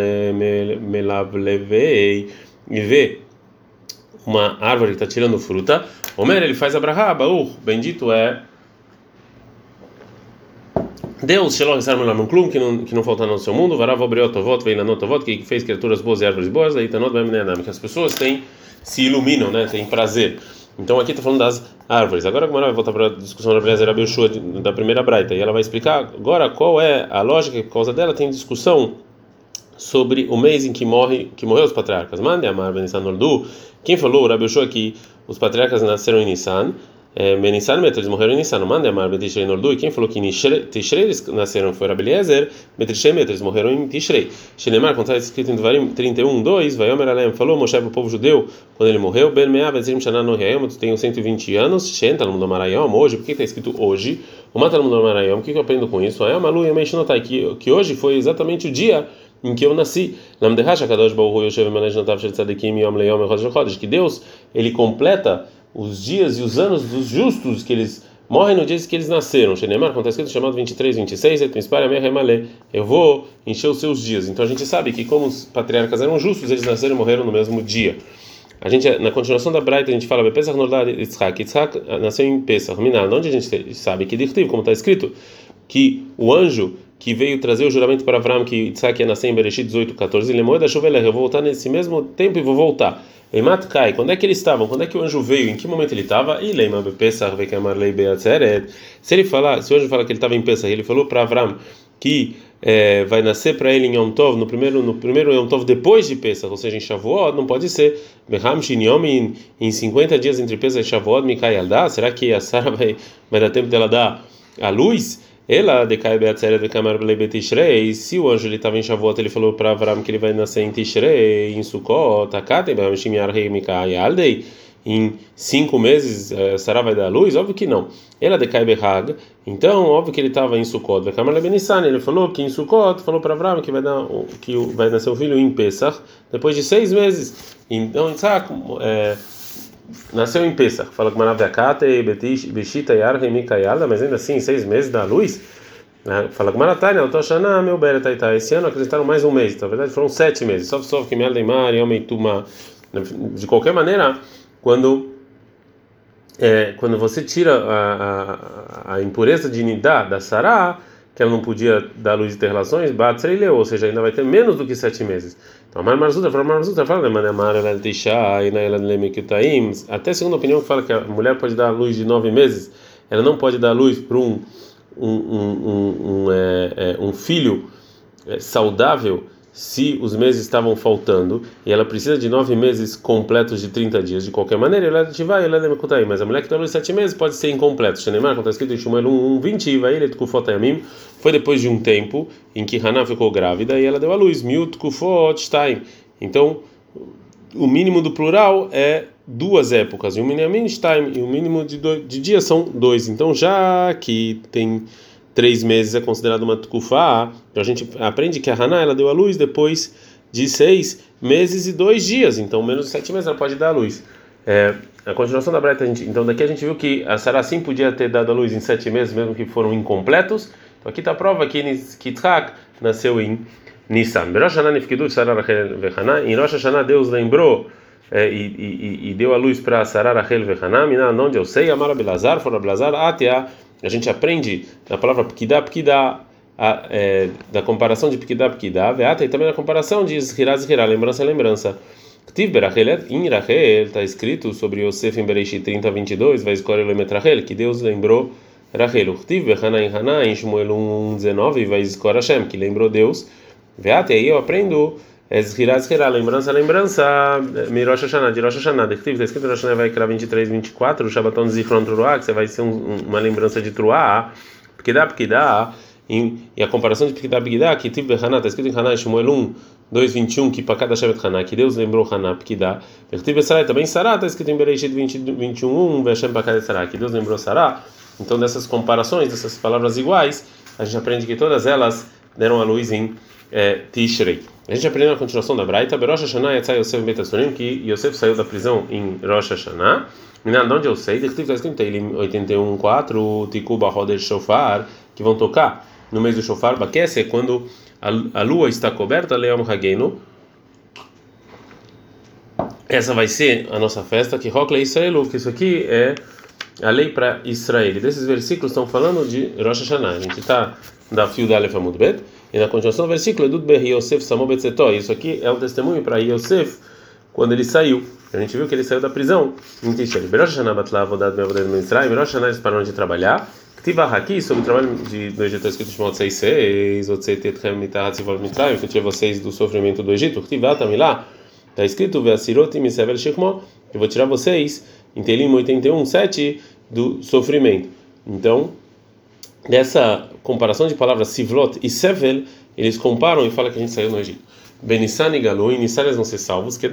melavlevei 0.80 2.30
e 2.70 2.80
vê 2.80 3.18
uma 4.26 4.58
árvore 4.60 4.92
que 4.92 4.96
está 5.02 5.06
tirando 5.06 5.38
fruta. 5.38 5.84
Homer 6.16 6.42
ele 6.42 6.54
faz 6.54 6.74
a 6.74 6.80
brahaba, 6.80 7.28
uh, 7.28 7.50
bendito 7.62 8.10
é 8.10 8.42
Deus, 11.22 11.56
Shalom 11.56 11.80
Sarmelam 11.80 12.26
Klum, 12.26 12.48
que 12.48 12.58
não 12.58 12.84
que 12.84 12.94
não 12.94 13.02
falta 13.02 13.26
no 13.26 13.38
seu 13.38 13.52
mundo, 13.52 13.76
Varav 13.76 14.00
Obriotovot, 14.00 14.62
Veinanotovot, 14.62 15.24
que 15.24 15.42
fez 15.44 15.64
criaturas 15.64 16.00
boas 16.00 16.20
e 16.20 16.26
árvores 16.26 16.48
boas, 16.48 16.76
aí 16.76 16.88
Tanot 16.88 17.12
Vemnenam, 17.12 17.56
que 17.56 17.68
as 17.70 17.78
pessoas 17.78 18.14
têm 18.14 18.44
se 18.84 19.02
iluminam, 19.02 19.50
né, 19.50 19.66
têm 19.66 19.84
prazer. 19.86 20.38
Então 20.78 21.00
aqui 21.00 21.10
está 21.10 21.22
falando 21.22 21.40
das 21.40 21.64
árvores. 21.88 22.24
Agora 22.24 22.46
a 22.46 22.48
vai 22.48 22.72
voltar 22.72 22.92
para 22.92 23.06
a 23.06 23.10
discussão 23.10 23.52
da 23.52 23.60
Breza 23.60 23.84
Rabiushua 23.84 24.28
da 24.28 24.72
primeira 24.72 25.02
Braita 25.02 25.34
e 25.34 25.40
ela 25.40 25.52
vai 25.52 25.60
explicar 25.60 26.04
agora 26.14 26.48
qual 26.48 26.80
é 26.80 27.06
a 27.10 27.20
lógica 27.20 27.60
por 27.64 27.72
causa 27.72 27.92
dela 27.92 28.14
tem 28.14 28.30
discussão 28.30 28.94
sobre 29.76 30.26
o 30.30 30.36
mês 30.36 30.64
em 30.64 30.72
que 30.72 30.84
morre 30.84 31.32
que 31.36 31.44
morreu 31.44 31.64
os 31.64 31.72
patriarcas. 31.72 32.20
Mande 32.20 32.46
Amar 32.46 32.72
Benissan 32.72 33.00
Nordu. 33.00 33.46
Quem 33.82 33.96
falou, 33.96 34.24
o 34.24 34.28
Rabiushua, 34.28 34.68
que 34.68 34.94
os 35.26 35.38
patriarcas 35.38 35.82
nasceram 35.82 36.20
em 36.20 36.26
Nissan 36.26 36.74
Benissan 37.40 37.80
Metre, 37.80 37.98
eles 37.98 38.08
morreram 38.08 38.34
em 38.34 38.36
Nissan, 38.36 38.64
manda 38.64 38.88
Amar 38.88 39.08
Betishrei 39.08 39.44
Nordu, 39.44 39.72
e 39.72 39.76
quem 39.76 39.90
falou 39.90 40.08
que 40.08 40.20
Tishrei 40.20 41.02
eles 41.02 41.26
nasceram 41.26 41.74
foi 41.74 41.88
Rabeliezer, 41.88 42.48
Betishrei 42.78 43.12
Metre, 43.12 43.32
eles 43.32 43.42
morreram 43.42 43.72
em 43.72 43.88
Tishrei. 43.88 44.30
Shenemar, 44.56 44.94
quando 44.94 45.08
está 45.08 45.16
escrito 45.16 45.50
em 45.50 45.56
Devarim 45.56 45.88
31, 45.88 46.44
2, 46.44 46.76
vai 46.76 46.92
Omer 46.92 47.08
Alem, 47.08 47.32
falou 47.32 47.56
Moshe 47.56 47.76
para 47.76 47.88
o 47.88 47.90
povo 47.90 48.08
judeu, 48.08 48.46
quando 48.76 48.88
ele 48.88 48.98
morreu, 48.98 49.32
Ben 49.32 49.48
Mea 49.48 49.72
Bezrim 49.72 50.00
Shana 50.00 50.22
no 50.22 50.36
Reayom, 50.36 50.68
tu 50.68 50.78
tem 50.78 50.96
120 50.96 51.56
anos, 51.56 51.88
Shen 51.88 52.16
Talmud 52.16 52.44
Amarayom, 52.44 52.94
hoje, 52.94 53.16
por 53.16 53.26
que 53.26 53.32
está 53.32 53.42
escrito 53.42 53.74
hoje? 53.76 54.20
O 54.54 54.60
Matalmud 54.60 54.94
Amarayom, 54.94 55.40
o 55.40 55.42
que 55.42 55.50
eu 55.50 55.60
aprendo 55.60 55.88
com 55.88 56.00
isso? 56.00 56.22
Ayom 56.22 56.46
Alu 56.46 56.66
Yemei 56.66 56.86
Shinotai, 56.86 57.20
que 57.20 57.70
hoje 57.72 57.96
foi 57.96 58.14
exatamente 58.14 58.68
o 58.68 58.70
dia 58.70 59.08
em 59.42 59.54
que 59.54 59.66
eu 59.66 59.74
nasci. 59.74 60.16
Que 63.78 63.86
Deus, 63.86 64.22
ele 64.54 64.70
completa 64.72 65.46
os 65.74 66.04
dias 66.04 66.38
e 66.38 66.42
os 66.42 66.58
anos 66.58 66.82
dos 66.82 67.06
justos 67.06 67.62
que 67.62 67.72
eles 67.72 68.06
morrem 68.28 68.56
no 68.56 68.66
dia 68.66 68.78
que 68.78 68.94
eles 68.94 69.08
nasceram. 69.08 69.56
Shenemar, 69.56 69.92
quando 69.92 70.08
está 70.08 70.10
escrito 70.10 70.30
chamado 70.30 70.54
23, 70.54 70.96
26, 70.96 71.40
eu 72.72 72.84
vou 72.84 73.28
encher 73.46 73.68
os 73.68 73.80
seus 73.80 74.02
dias. 74.02 74.28
Então 74.28 74.44
a 74.44 74.48
gente 74.48 74.66
sabe 74.66 74.92
que 74.92 75.04
como 75.04 75.26
os 75.26 75.44
patriarcas 75.46 76.02
eram 76.02 76.18
justos, 76.18 76.50
eles 76.50 76.64
nasceram 76.64 76.94
e 76.94 76.98
morreram 76.98 77.24
no 77.24 77.32
mesmo 77.32 77.62
dia. 77.62 77.96
A 78.60 78.68
gente, 78.68 78.98
na 78.98 79.12
continuação 79.12 79.52
da 79.52 79.60
Braita, 79.60 79.90
a 79.90 79.94
gente 79.94 80.06
fala, 80.06 80.28
Pesach 80.32 80.56
Nordad 80.56 80.88
nasceu 82.00 82.26
em 82.26 82.40
Pesach, 82.40 82.80
Minal, 82.80 83.08
onde 83.12 83.28
a 83.28 83.32
gente 83.32 83.74
sabe 83.74 84.04
que 84.04 84.46
como 84.46 84.62
está 84.62 84.72
escrito, 84.72 85.12
que 85.68 86.04
o 86.16 86.34
anjo 86.34 86.74
que 86.98 87.14
veio 87.14 87.40
trazer 87.40 87.64
o 87.64 87.70
juramento 87.70 88.04
para 88.04 88.18
Avram 88.18 88.44
que 88.44 88.56
Yitzhak 88.56 89.00
ia 89.00 89.06
nascer 89.06 89.28
em 89.28 89.34
Bereshit 89.34 89.64
18, 89.64 89.94
14, 89.94 90.32
ele 90.32 90.42
morreu 90.42 90.60
da 90.60 90.66
eu 90.66 91.12
vou 91.12 91.22
voltar 91.22 91.40
nesse 91.40 91.68
mesmo 91.68 92.02
tempo 92.02 92.38
e 92.38 92.42
vou 92.42 92.54
voltar. 92.54 93.04
Eimat 93.32 93.66
Kai, 93.66 93.92
quando 93.92 94.10
é 94.10 94.16
que 94.16 94.24
eles 94.24 94.38
estavam? 94.38 94.66
Quando 94.66 94.84
é 94.84 94.86
que 94.86 94.96
o 94.96 95.02
anjo 95.02 95.20
veio? 95.20 95.50
Em 95.50 95.56
que 95.56 95.68
momento 95.68 95.92
ele 95.92 96.00
estava? 96.00 96.42
E 96.42 96.52
Leima 96.52 96.82
Pesach 96.82 97.36
Vekemarlei 97.36 97.92
Beatzeret. 97.92 98.72
Se 99.02 99.14
ele 99.14 99.24
falar, 99.24 99.60
se 99.62 99.72
o 99.72 99.76
anjo 99.76 99.86
falar 99.88 100.04
que 100.06 100.12
ele 100.12 100.16
estava 100.16 100.34
em 100.34 100.40
Pesach, 100.40 100.72
ele 100.72 100.82
falou 100.82 101.04
para 101.04 101.22
Avram 101.22 101.56
que 102.00 102.36
é, 102.62 103.04
vai 103.04 103.22
nascer 103.22 103.56
para 103.56 103.72
ele 103.72 103.86
em 103.86 103.96
Yom 103.96 104.10
Tov, 104.12 104.38
no 104.38 104.46
primeiro 104.46 104.82
no 104.82 104.94
primeiro 104.94 105.32
Yom 105.32 105.46
Tov 105.46 105.64
depois 105.64 106.08
de 106.08 106.16
Pesach, 106.16 106.50
ou 106.50 106.56
seja, 106.56 106.76
em 106.76 106.80
Shavuot, 106.80 107.36
não 107.36 107.46
pode 107.46 107.68
ser 107.68 108.00
Beham 108.28 108.62
Shinyom 108.62 109.04
em, 109.04 109.34
em 109.60 109.70
50 109.70 110.18
dias 110.18 110.40
entre 110.40 110.56
Pesach 110.56 110.80
e 110.80 110.88
Shavuot, 110.88 111.26
Mikai 111.26 111.56
Aldá, 111.56 111.88
será 111.88 112.10
que 112.10 112.32
a 112.32 112.40
Sara 112.40 112.70
vai, 112.70 112.96
vai 113.30 113.40
dar 113.40 113.50
tempo 113.50 113.68
dela 113.68 113.88
dar 113.88 114.24
a 114.60 114.70
luz? 114.70 115.27
Ela 115.48 115.86
decai 115.86 116.18
beatzeret 116.18 116.60
de 116.60 116.68
kamar 116.68 116.98
betishrei. 116.98 117.94
Se 117.94 118.18
o 118.18 118.28
anjo 118.28 118.46
ele 118.46 118.56
estava 118.56 118.76
em 118.76 118.82
Shavuot, 118.82 119.18
ele 119.18 119.30
falou 119.30 119.54
para 119.54 119.70
Avram 119.70 120.02
que 120.02 120.10
ele 120.10 120.18
vai 120.18 120.34
nascer 120.34 120.60
em 120.60 120.70
Tishrei, 120.70 121.54
em 121.54 121.62
Sukkot, 121.62 122.36
Akatem, 122.36 122.74
Bamshim 122.74 123.14
Yarhei 123.14 123.48
Mikai 123.48 123.96
Aldei. 123.96 124.44
Em 124.84 125.14
cinco 125.34 125.78
meses 125.78 126.32
Sarah 126.58 126.82
vai 126.82 126.94
dar 126.94 127.08
luz? 127.08 127.34
Óbvio 127.34 127.54
que 127.54 127.66
não. 127.66 127.88
Ela 128.20 128.36
decai 128.36 128.64
behag. 128.64 129.16
Então, 129.46 129.84
óbvio 129.86 130.12
que 130.12 130.20
ele 130.20 130.28
estava 130.28 130.58
em 130.58 130.64
Sukkot. 130.64 131.04
De 131.06 131.12
kamar 131.12 131.40
benissan. 131.40 131.82
Ele 131.86 131.98
falou 131.98 132.28
que 132.30 132.42
em 132.42 132.50
Sukkot 132.50 133.00
falou 133.00 133.20
para 133.20 133.32
Avram 133.32 133.62
que 133.62 133.72
vai 133.72 133.80
dar 133.80 134.06
que 134.42 134.54
vai 134.74 134.90
nascer 134.90 135.08
o 135.08 135.16
filho 135.16 135.38
em 135.38 135.50
Pesach 135.50 135.98
depois 136.30 136.54
de 136.56 136.62
seis 136.62 136.92
meses. 136.92 137.56
Então, 137.70 138.10
Isaac 138.12 138.52
é, 138.80 139.16
nasceu 140.12 140.44
em 140.44 140.54
Pesach, 140.54 140.90
fala 140.90 141.10
que 141.10 141.18
Maraviakate, 141.18 142.02
Beshita, 142.52 142.94
Yarhe, 142.94 143.30
Mikayala, 143.30 143.86
mas 143.86 144.02
ainda 144.02 144.16
assim, 144.16 144.40
seis 144.40 144.64
meses 144.64 144.90
da 144.90 145.04
luz. 145.04 145.40
Né? 146.04 146.28
Fala 146.30 146.52
que 146.52 146.58
Maratania, 146.58 147.04
Otoshana, 147.04 147.60
meu 147.62 147.76
Beretaita. 147.76 148.34
Esse 148.34 148.54
ano 148.54 148.68
acreditaram 148.68 149.04
mais 149.04 149.24
um 149.24 149.30
mês, 149.30 149.60
na 149.60 149.68
verdade 149.68 149.92
foram 149.92 150.08
sete 150.08 150.44
meses. 150.44 150.68
Só 150.68 150.82
só 150.82 151.04
que 151.04 151.16
Miel 151.16 151.32
Deimar, 151.32 151.74
Yomei 151.74 152.00
Tuma. 152.00 152.44
De 153.34 153.46
qualquer 153.46 153.72
maneira, 153.74 154.18
quando. 154.62 155.14
É, 156.38 156.72
quando 156.76 156.96
você 156.96 157.22
tira 157.22 157.52
a, 157.64 158.38
a, 158.84 158.94
a 158.94 159.02
impureza 159.02 159.50
de 159.50 159.62
Nidá 159.62 160.04
da 160.04 160.20
Sará, 160.20 160.78
que 161.18 161.22
ela 161.24 161.32
não 161.32 161.40
podia 161.40 161.84
dar 161.96 162.14
luz 162.14 162.36
e 162.36 162.38
ter 162.38 162.46
relações, 162.46 162.92
Batsreileu, 162.92 163.56
ou 163.56 163.64
seja, 163.64 163.86
ainda 163.86 164.00
vai 164.00 164.12
ter 164.12 164.24
menos 164.24 164.54
do 164.54 164.64
que 164.64 164.76
sete 164.76 165.02
meses. 165.02 165.36
Então, 165.68 165.82
Amar 165.82 165.96
Marzuta 165.96 166.30
fala, 166.30 166.44
Marzuta 166.44 166.86
fala, 166.86 167.08
até 169.88 170.14
segunda 170.14 170.36
opinião 170.36 170.60
fala 170.60 170.80
que 170.84 170.92
a 170.92 171.00
mulher 171.00 171.36
pode 171.36 171.56
dar 171.56 171.70
luz 171.70 171.96
de 171.96 172.04
nove 172.04 172.30
meses, 172.30 172.70
ela 173.10 173.20
não 173.20 173.36
pode 173.36 173.58
dar 173.58 173.72
luz 173.72 173.98
para 173.98 174.16
um, 174.16 174.40
um, 174.96 175.08
um, 175.08 175.68
um, 175.68 176.26
um, 176.26 176.26
é, 176.30 176.72
é, 176.76 176.96
um 177.00 177.12
filho 177.12 177.68
é, 178.24 178.38
saudável 178.38 179.24
se 179.58 179.98
os 180.00 180.14
meses 180.14 180.42
estavam 180.42 180.76
faltando 180.76 181.42
e 181.66 181.72
ela 181.72 181.84
precisa 181.84 182.16
de 182.16 182.28
nove 182.28 182.54
meses 182.54 182.94
completos 182.94 183.60
de 183.60 183.66
30 183.66 184.00
dias 184.04 184.24
de 184.24 184.30
qualquer 184.30 184.56
maneira, 184.56 184.86
ela 184.86 185.10
vai, 185.24 185.44
ela 185.44 185.58
aí, 185.96 186.04
mas 186.04 186.20
a 186.20 186.24
mulher 186.24 186.42
que 186.42 186.48
dá 186.48 186.56
luz 186.56 186.70
sete 186.70 186.92
meses 186.92 187.12
pode 187.12 187.34
ser 187.34 187.50
incompleto. 187.50 188.00
Shenemar, 188.00 188.36
como 188.36 188.48
está 188.48 188.50
escrito 188.50 188.72
em 188.72 188.76
Shmuel 188.76 189.08
1, 189.08 189.40
20, 189.40 189.78
vai 189.78 189.96
ele 189.96 190.08
Tkufotayamim, 190.10 190.84
foi 191.18 191.32
depois 191.32 191.60
de 191.60 191.68
um 191.68 191.80
tempo 191.80 192.28
em 192.54 192.64
que 192.64 192.76
Haná 192.76 193.04
ficou 193.04 193.32
grávida 193.32 193.80
e 193.80 193.84
ela 193.84 193.98
deu 193.98 194.12
a 194.12 194.14
luz, 194.14 194.42
Mil 194.42 194.68
Tkufotstein. 194.68 195.82
Então, 196.20 196.60
o 197.52 197.66
mínimo 197.66 198.00
do 198.00 198.12
plural 198.12 198.68
é 198.70 199.06
duas 199.26 199.72
épocas, 199.72 200.16
e 200.16 200.20
o 200.20 200.24
mínimo 200.24 200.54
e 200.56 201.20
o 201.20 201.26
mínimo 201.26 201.64
de, 201.64 201.78
dois, 201.78 202.06
de 202.06 202.20
dias 202.20 202.44
são 202.44 202.62
dois. 202.62 203.08
Então, 203.08 203.34
já 203.34 203.92
que 204.00 204.40
tem 204.52 204.84
três 205.38 205.62
meses 205.62 205.94
é 205.94 206.00
considerado 206.00 206.42
uma 206.42 206.56
tukufá, 206.56 207.30
então 207.52 207.60
a 207.60 207.64
gente 207.64 207.88
aprende 208.00 208.40
que 208.40 208.50
a 208.50 208.54
Haná 208.54 208.82
ela 208.82 208.92
deu 208.92 209.08
a 209.08 209.12
luz 209.12 209.36
depois 209.36 209.94
de 210.32 210.48
seis 210.48 211.04
meses 211.22 211.68
e 211.68 211.72
dois 211.72 212.04
dias, 212.04 212.38
então 212.38 212.60
menos 212.60 212.86
de 212.86 212.90
sete 212.90 213.12
meses 213.12 213.28
ela 213.28 213.36
pode 213.36 213.54
dar 213.54 213.68
a 213.68 213.70
luz. 213.70 214.02
É, 214.44 214.74
a 215.06 215.14
continuação 215.14 215.52
da 215.52 215.60
Breta, 215.60 215.86
então 215.86 216.26
daqui 216.26 216.42
a 216.42 216.46
gente 216.48 216.64
viu 216.64 216.74
que 216.74 217.04
a 217.06 217.16
Sarah 217.18 217.44
sim 217.44 217.60
podia 217.60 217.92
ter 217.92 218.08
dado 218.08 218.32
a 218.32 218.34
luz 218.34 218.52
em 218.52 218.58
sete 218.58 218.90
meses, 218.90 219.14
mesmo 219.14 219.32
que 219.32 219.44
foram 219.44 219.72
incompletos. 219.72 220.50
Então 220.80 220.90
aqui 220.90 221.02
está 221.02 221.12
a 221.12 221.14
prova 221.14 221.46
que 221.46 221.58
Yitzhak 221.58 222.54
nasceu 222.80 223.20
em 223.20 223.38
Nissan. 223.88 224.32
Em 226.26 226.34
Rosh 226.34 226.52
Hashanah 226.54 226.82
Deus 226.82 227.10
lembrou 227.10 227.70
é, 228.10 228.28
e, 228.28 228.46
e, 228.58 229.10
e, 229.10 229.14
deu 229.14 229.32
a 229.34 229.36
luz 229.36 229.60
para 229.60 229.84
Sarah 229.84 230.14
Rachel 230.14 230.44
Vehaná, 230.44 230.84
onde 231.12 231.38
eu 231.38 231.44
sei, 231.44 231.70
Amar 231.70 231.90
Abelazar, 231.90 232.40
for 232.40 232.52
Abelazar, 232.56 232.92
Atia 232.92 233.36
a 233.36 233.48
gente 233.88 234.10
aprende 234.10 234.66
na 234.88 234.98
palavra 234.98 235.24
pkidá, 235.24 235.62
pkidá, 235.62 236.20
é, 236.90 237.28
da 237.52 237.62
comparação 237.62 238.10
de 238.10 238.18
pkidá, 238.18 238.50
pkidá, 238.50 238.90
veata, 238.92 239.24
e 239.24 239.28
também 239.28 239.46
na 239.46 239.52
comparação 239.52 240.04
de 240.04 240.20
zhirá, 240.20 240.56
zhirá, 240.56 240.84
lembrança, 240.84 241.22
lembrança. 241.22 241.78
Ktiv 242.26 242.50
Berachelet, 242.50 243.06
in 243.12 243.28
Rachel, 243.28 243.84
está 243.84 244.02
escrito 244.02 244.52
sobre 244.52 244.82
Yosef 244.82 245.18
em 245.18 245.24
Bereshit 245.24 245.60
30, 245.60 245.90
22, 245.90 246.42
vai 246.42 246.52
escolher 246.52 246.84
o 246.84 247.14
Rachel, 247.14 247.42
que 247.44 247.54
Deus 247.54 247.80
lembrou 247.80 248.32
Rachel. 248.76 249.14
Ktiv 249.14 249.46
Bechana 249.46 249.80
em 249.80 249.88
Haná, 249.88 250.24
em 250.24 250.34
Shmuel 250.34 250.70
1, 250.70 251.16
19, 251.16 251.64
vai 251.64 251.80
escolher 251.80 252.16
Hashem, 252.16 252.44
que 252.46 252.56
lembrou 252.56 252.90
Deus. 252.90 253.26
Veata, 253.78 254.12
e 254.12 254.16
aí 254.16 254.28
eu 254.28 254.36
aprendo 254.36 254.98
Ezhirá, 255.30 255.78
Zhirá, 255.78 256.08
lembrança, 256.08 256.50
lembrança, 256.50 257.04
Mirosh 257.70 258.02
Hashanah, 258.02 258.30
de 258.30 258.40
Rosh 258.40 258.56
Hashanah, 258.56 258.92
está 258.94 259.10
escrito 259.10 259.46
Rosh 259.46 259.62
Hashanah 259.62 259.74
vai 259.74 259.90
criar 259.90 260.06
23, 260.06 260.48
24, 260.48 261.06
o 261.06 261.10
Shabbaton 261.10 261.46
Zichron 261.48 261.84
Truá, 261.84 262.18
que 262.18 262.24
você 262.24 262.32
vai 262.32 262.48
ser 262.48 262.62
um, 262.62 262.96
uma 263.06 263.20
lembrança 263.20 263.60
de 263.60 263.70
Truá, 263.70 264.32
porque 264.74 264.90
dá, 264.90 265.06
porque 265.06 265.26
dá, 265.26 265.74
e 266.08 266.62
a 266.62 266.66
comparação 266.66 267.06
de 267.06 267.12
Pekidá, 267.12 267.38
Pekidá, 267.42 267.76
que 267.76 267.90
Tiv 267.90 268.10
Haná, 268.12 268.38
está 268.38 268.48
escrito 268.48 268.68
em 268.68 268.78
Haná, 268.78 268.96
Shmuel 268.96 269.30
1, 269.30 269.54
2, 269.92 270.12
21, 270.14 270.50
que 270.50 270.62
para 270.62 270.76
cada 270.76 270.96
Shabbat 270.96 271.26
Haná, 271.26 271.44
que 271.44 271.54
Deus 271.54 271.76
lembrou 271.76 272.08
Haná, 272.10 272.34
Pekidá, 272.34 272.80
Tiv 273.22 273.42
Sarai, 273.42 273.66
também 273.66 273.84
Sará, 273.84 274.14
está 274.14 274.26
escrito 274.26 274.50
em 274.50 274.56
Bereshit 274.56 274.88
20, 274.94 275.18
21, 275.18 275.98
1, 275.98 276.04
Veshem 276.04 276.32
para 276.32 276.42
cada 276.42 276.62
Sará, 276.62 276.86
que 276.86 276.96
Deus 276.96 277.12
lembrou 277.12 277.36
Sará, 277.36 277.84
então 278.18 278.38
dessas 278.38 278.66
comparações, 278.66 279.28
dessas 279.28 279.58
palavras 279.58 279.98
iguais, 279.98 280.46
a 280.78 280.86
gente 280.86 280.96
aprende 280.96 281.26
que 281.26 281.36
todas 281.36 281.66
elas 281.66 282.06
deram 282.38 282.60
a 282.60 282.64
luz 282.64 282.92
em 282.92 283.14
é, 283.52 283.80
Tishrei. 283.92 284.42
A 284.68 284.74
gente 284.74 284.86
aprendeu 284.86 285.12
na 285.12 285.18
continuação 285.18 285.56
da 285.56 285.64
Braita, 285.64 285.96
Berosh 285.96 286.22
Hashanah 286.22 286.52
Yatzai 286.52 286.78
Yosef 286.78 287.02
Betasurim, 287.02 287.52
que 287.52 287.82
Yosef 287.86 288.16
saiu 288.16 288.36
da 288.36 288.44
prisão 288.44 288.86
em 288.90 289.18
Rosh 289.26 289.50
Hashanah. 289.50 290.06
Menina, 290.44 290.72
onde 290.72 290.86
eu 290.86 290.94
sei, 290.94 291.16
está 291.16 291.26
escrito 291.26 291.82
em 291.82 292.12
81.4, 292.12 293.50
Tikuba 293.50 293.88
Roder 293.88 294.18
Shofar, 294.18 294.86
que 295.14 295.22
vão 295.22 295.34
tocar 295.36 295.86
no 296.12 296.20
mês 296.20 296.36
do 296.36 296.42
Shofar, 296.42 296.78
Bakese, 296.78 297.24
quando 297.24 297.66
a, 298.00 298.08
a 298.40 298.42
lua 298.42 298.68
está 298.68 298.90
coberta, 298.90 299.36
Leão 299.36 299.64
Hagenu. 299.68 300.20
Essa 302.88 303.12
vai 303.14 303.26
ser 303.26 303.68
a 303.70 303.78
nossa 303.78 304.02
festa, 304.02 304.38
que 304.38 304.48
Rokle 304.48 304.80
Israelu, 304.80 305.28
que 305.28 305.36
isso 305.36 305.48
aqui 305.48 305.84
é 305.88 306.14
a 306.82 306.90
lei 306.90 307.08
para 307.08 307.40
Israel. 307.44 307.96
E 307.96 308.00
desses 308.00 308.26
versículos 308.26 308.72
estão 308.72 308.86
falando 308.86 309.28
de 309.28 309.52
Rosh 309.62 309.80
Hashanah. 309.80 310.10
A 310.10 310.20
gente 310.20 310.40
está 310.40 310.76
da 311.10 311.26
fio 311.26 311.46
da 311.46 311.56
Aleph 311.56 311.74
Amud 311.74 311.98
Bet. 311.98 312.22
E 312.52 312.58
na 312.58 312.68
continuação 312.68 313.06
do 313.06 313.10
versículo, 313.10 313.46
Edut 313.46 313.64
Ber 313.64 313.84
Yosef 313.84 314.22
Samobetzetó. 314.22 314.90
Isso 314.92 315.12
aqui 315.12 315.40
é 315.42 315.50
um 315.50 315.58
testemunho 315.58 316.02
para 316.02 316.18
Yosef 316.18 316.78
quando 317.32 317.52
ele 317.52 317.64
saiu. 317.64 318.02
A 318.32 318.38
gente 318.38 318.56
viu 318.56 318.66
que 318.66 318.74
ele 318.74 318.84
saiu 318.84 319.00
da 319.00 319.08
prisão 319.08 319.54
em 319.82 319.92
Tishel. 319.92 320.22
Berosh 320.28 320.56
Hashanah 320.56 320.74
Batla 320.74 321.00
Avodat 321.02 321.36
Meavodat 321.36 321.66
Mitzrayim. 321.66 322.08
Berosh 322.08 322.32
Hashanah 322.32 322.48
eles 322.48 322.58
pararam 322.58 322.82
de 322.82 322.92
trabalhar. 322.92 323.48
Ktiva 323.76 324.04
aqui 324.04 324.42
sobre 324.42 324.62
o 324.62 324.64
trabalho 324.64 324.94
de, 325.08 325.30
do 325.30 325.44
Egito, 325.44 325.68
escrito 325.68 325.90
Shemot 325.92 326.16
6.6, 326.16 327.08
Otsetetchem 327.10 327.76
Mitahat 327.76 328.16
Sivol 328.16 328.38
Mitzrayim, 328.38 328.76
que 328.76 328.88
tirei 328.88 329.02
vocês 329.02 329.40
do 329.40 329.52
sofrimento 329.52 330.02
do 330.02 330.12
Egito. 330.12 330.42
Ktiva 330.42 330.74
Tamilá, 330.74 331.26
está 331.70 331.84
escrito 331.84 332.20
Veasirot 332.20 332.78
Misevel 332.80 333.16
Shechmo, 333.16 333.62
eu 333.94 334.00
vou 334.00 334.08
tirar 334.08 334.26
vocês, 334.26 334.84
em 335.14 335.22
Telim 335.22 335.48
81, 335.54 336.04
7, 336.04 336.60
do 336.90 337.22
sofrimento. 337.22 337.88
Então, 338.26 338.72
dessa 339.68 340.28
comparação 340.42 340.86
de 340.86 340.94
palavras 340.94 341.28
Sivlot 341.28 341.78
e 341.82 341.90
Sevel, 341.90 342.44
eles 342.76 342.96
comparam 342.96 343.46
e 343.46 343.50
falam 343.50 343.70
que 343.70 343.78
a 343.78 343.80
gente 343.80 343.92
saiu 343.92 344.10
no 344.10 344.18
Egito. 344.18 344.40
Benissan 344.80 345.34
e 345.36 345.40
Galu, 345.40 345.72
e 345.72 345.86
vão 346.14 346.24
ser 346.24 346.38
salvos, 346.38 346.76
que 346.76 346.88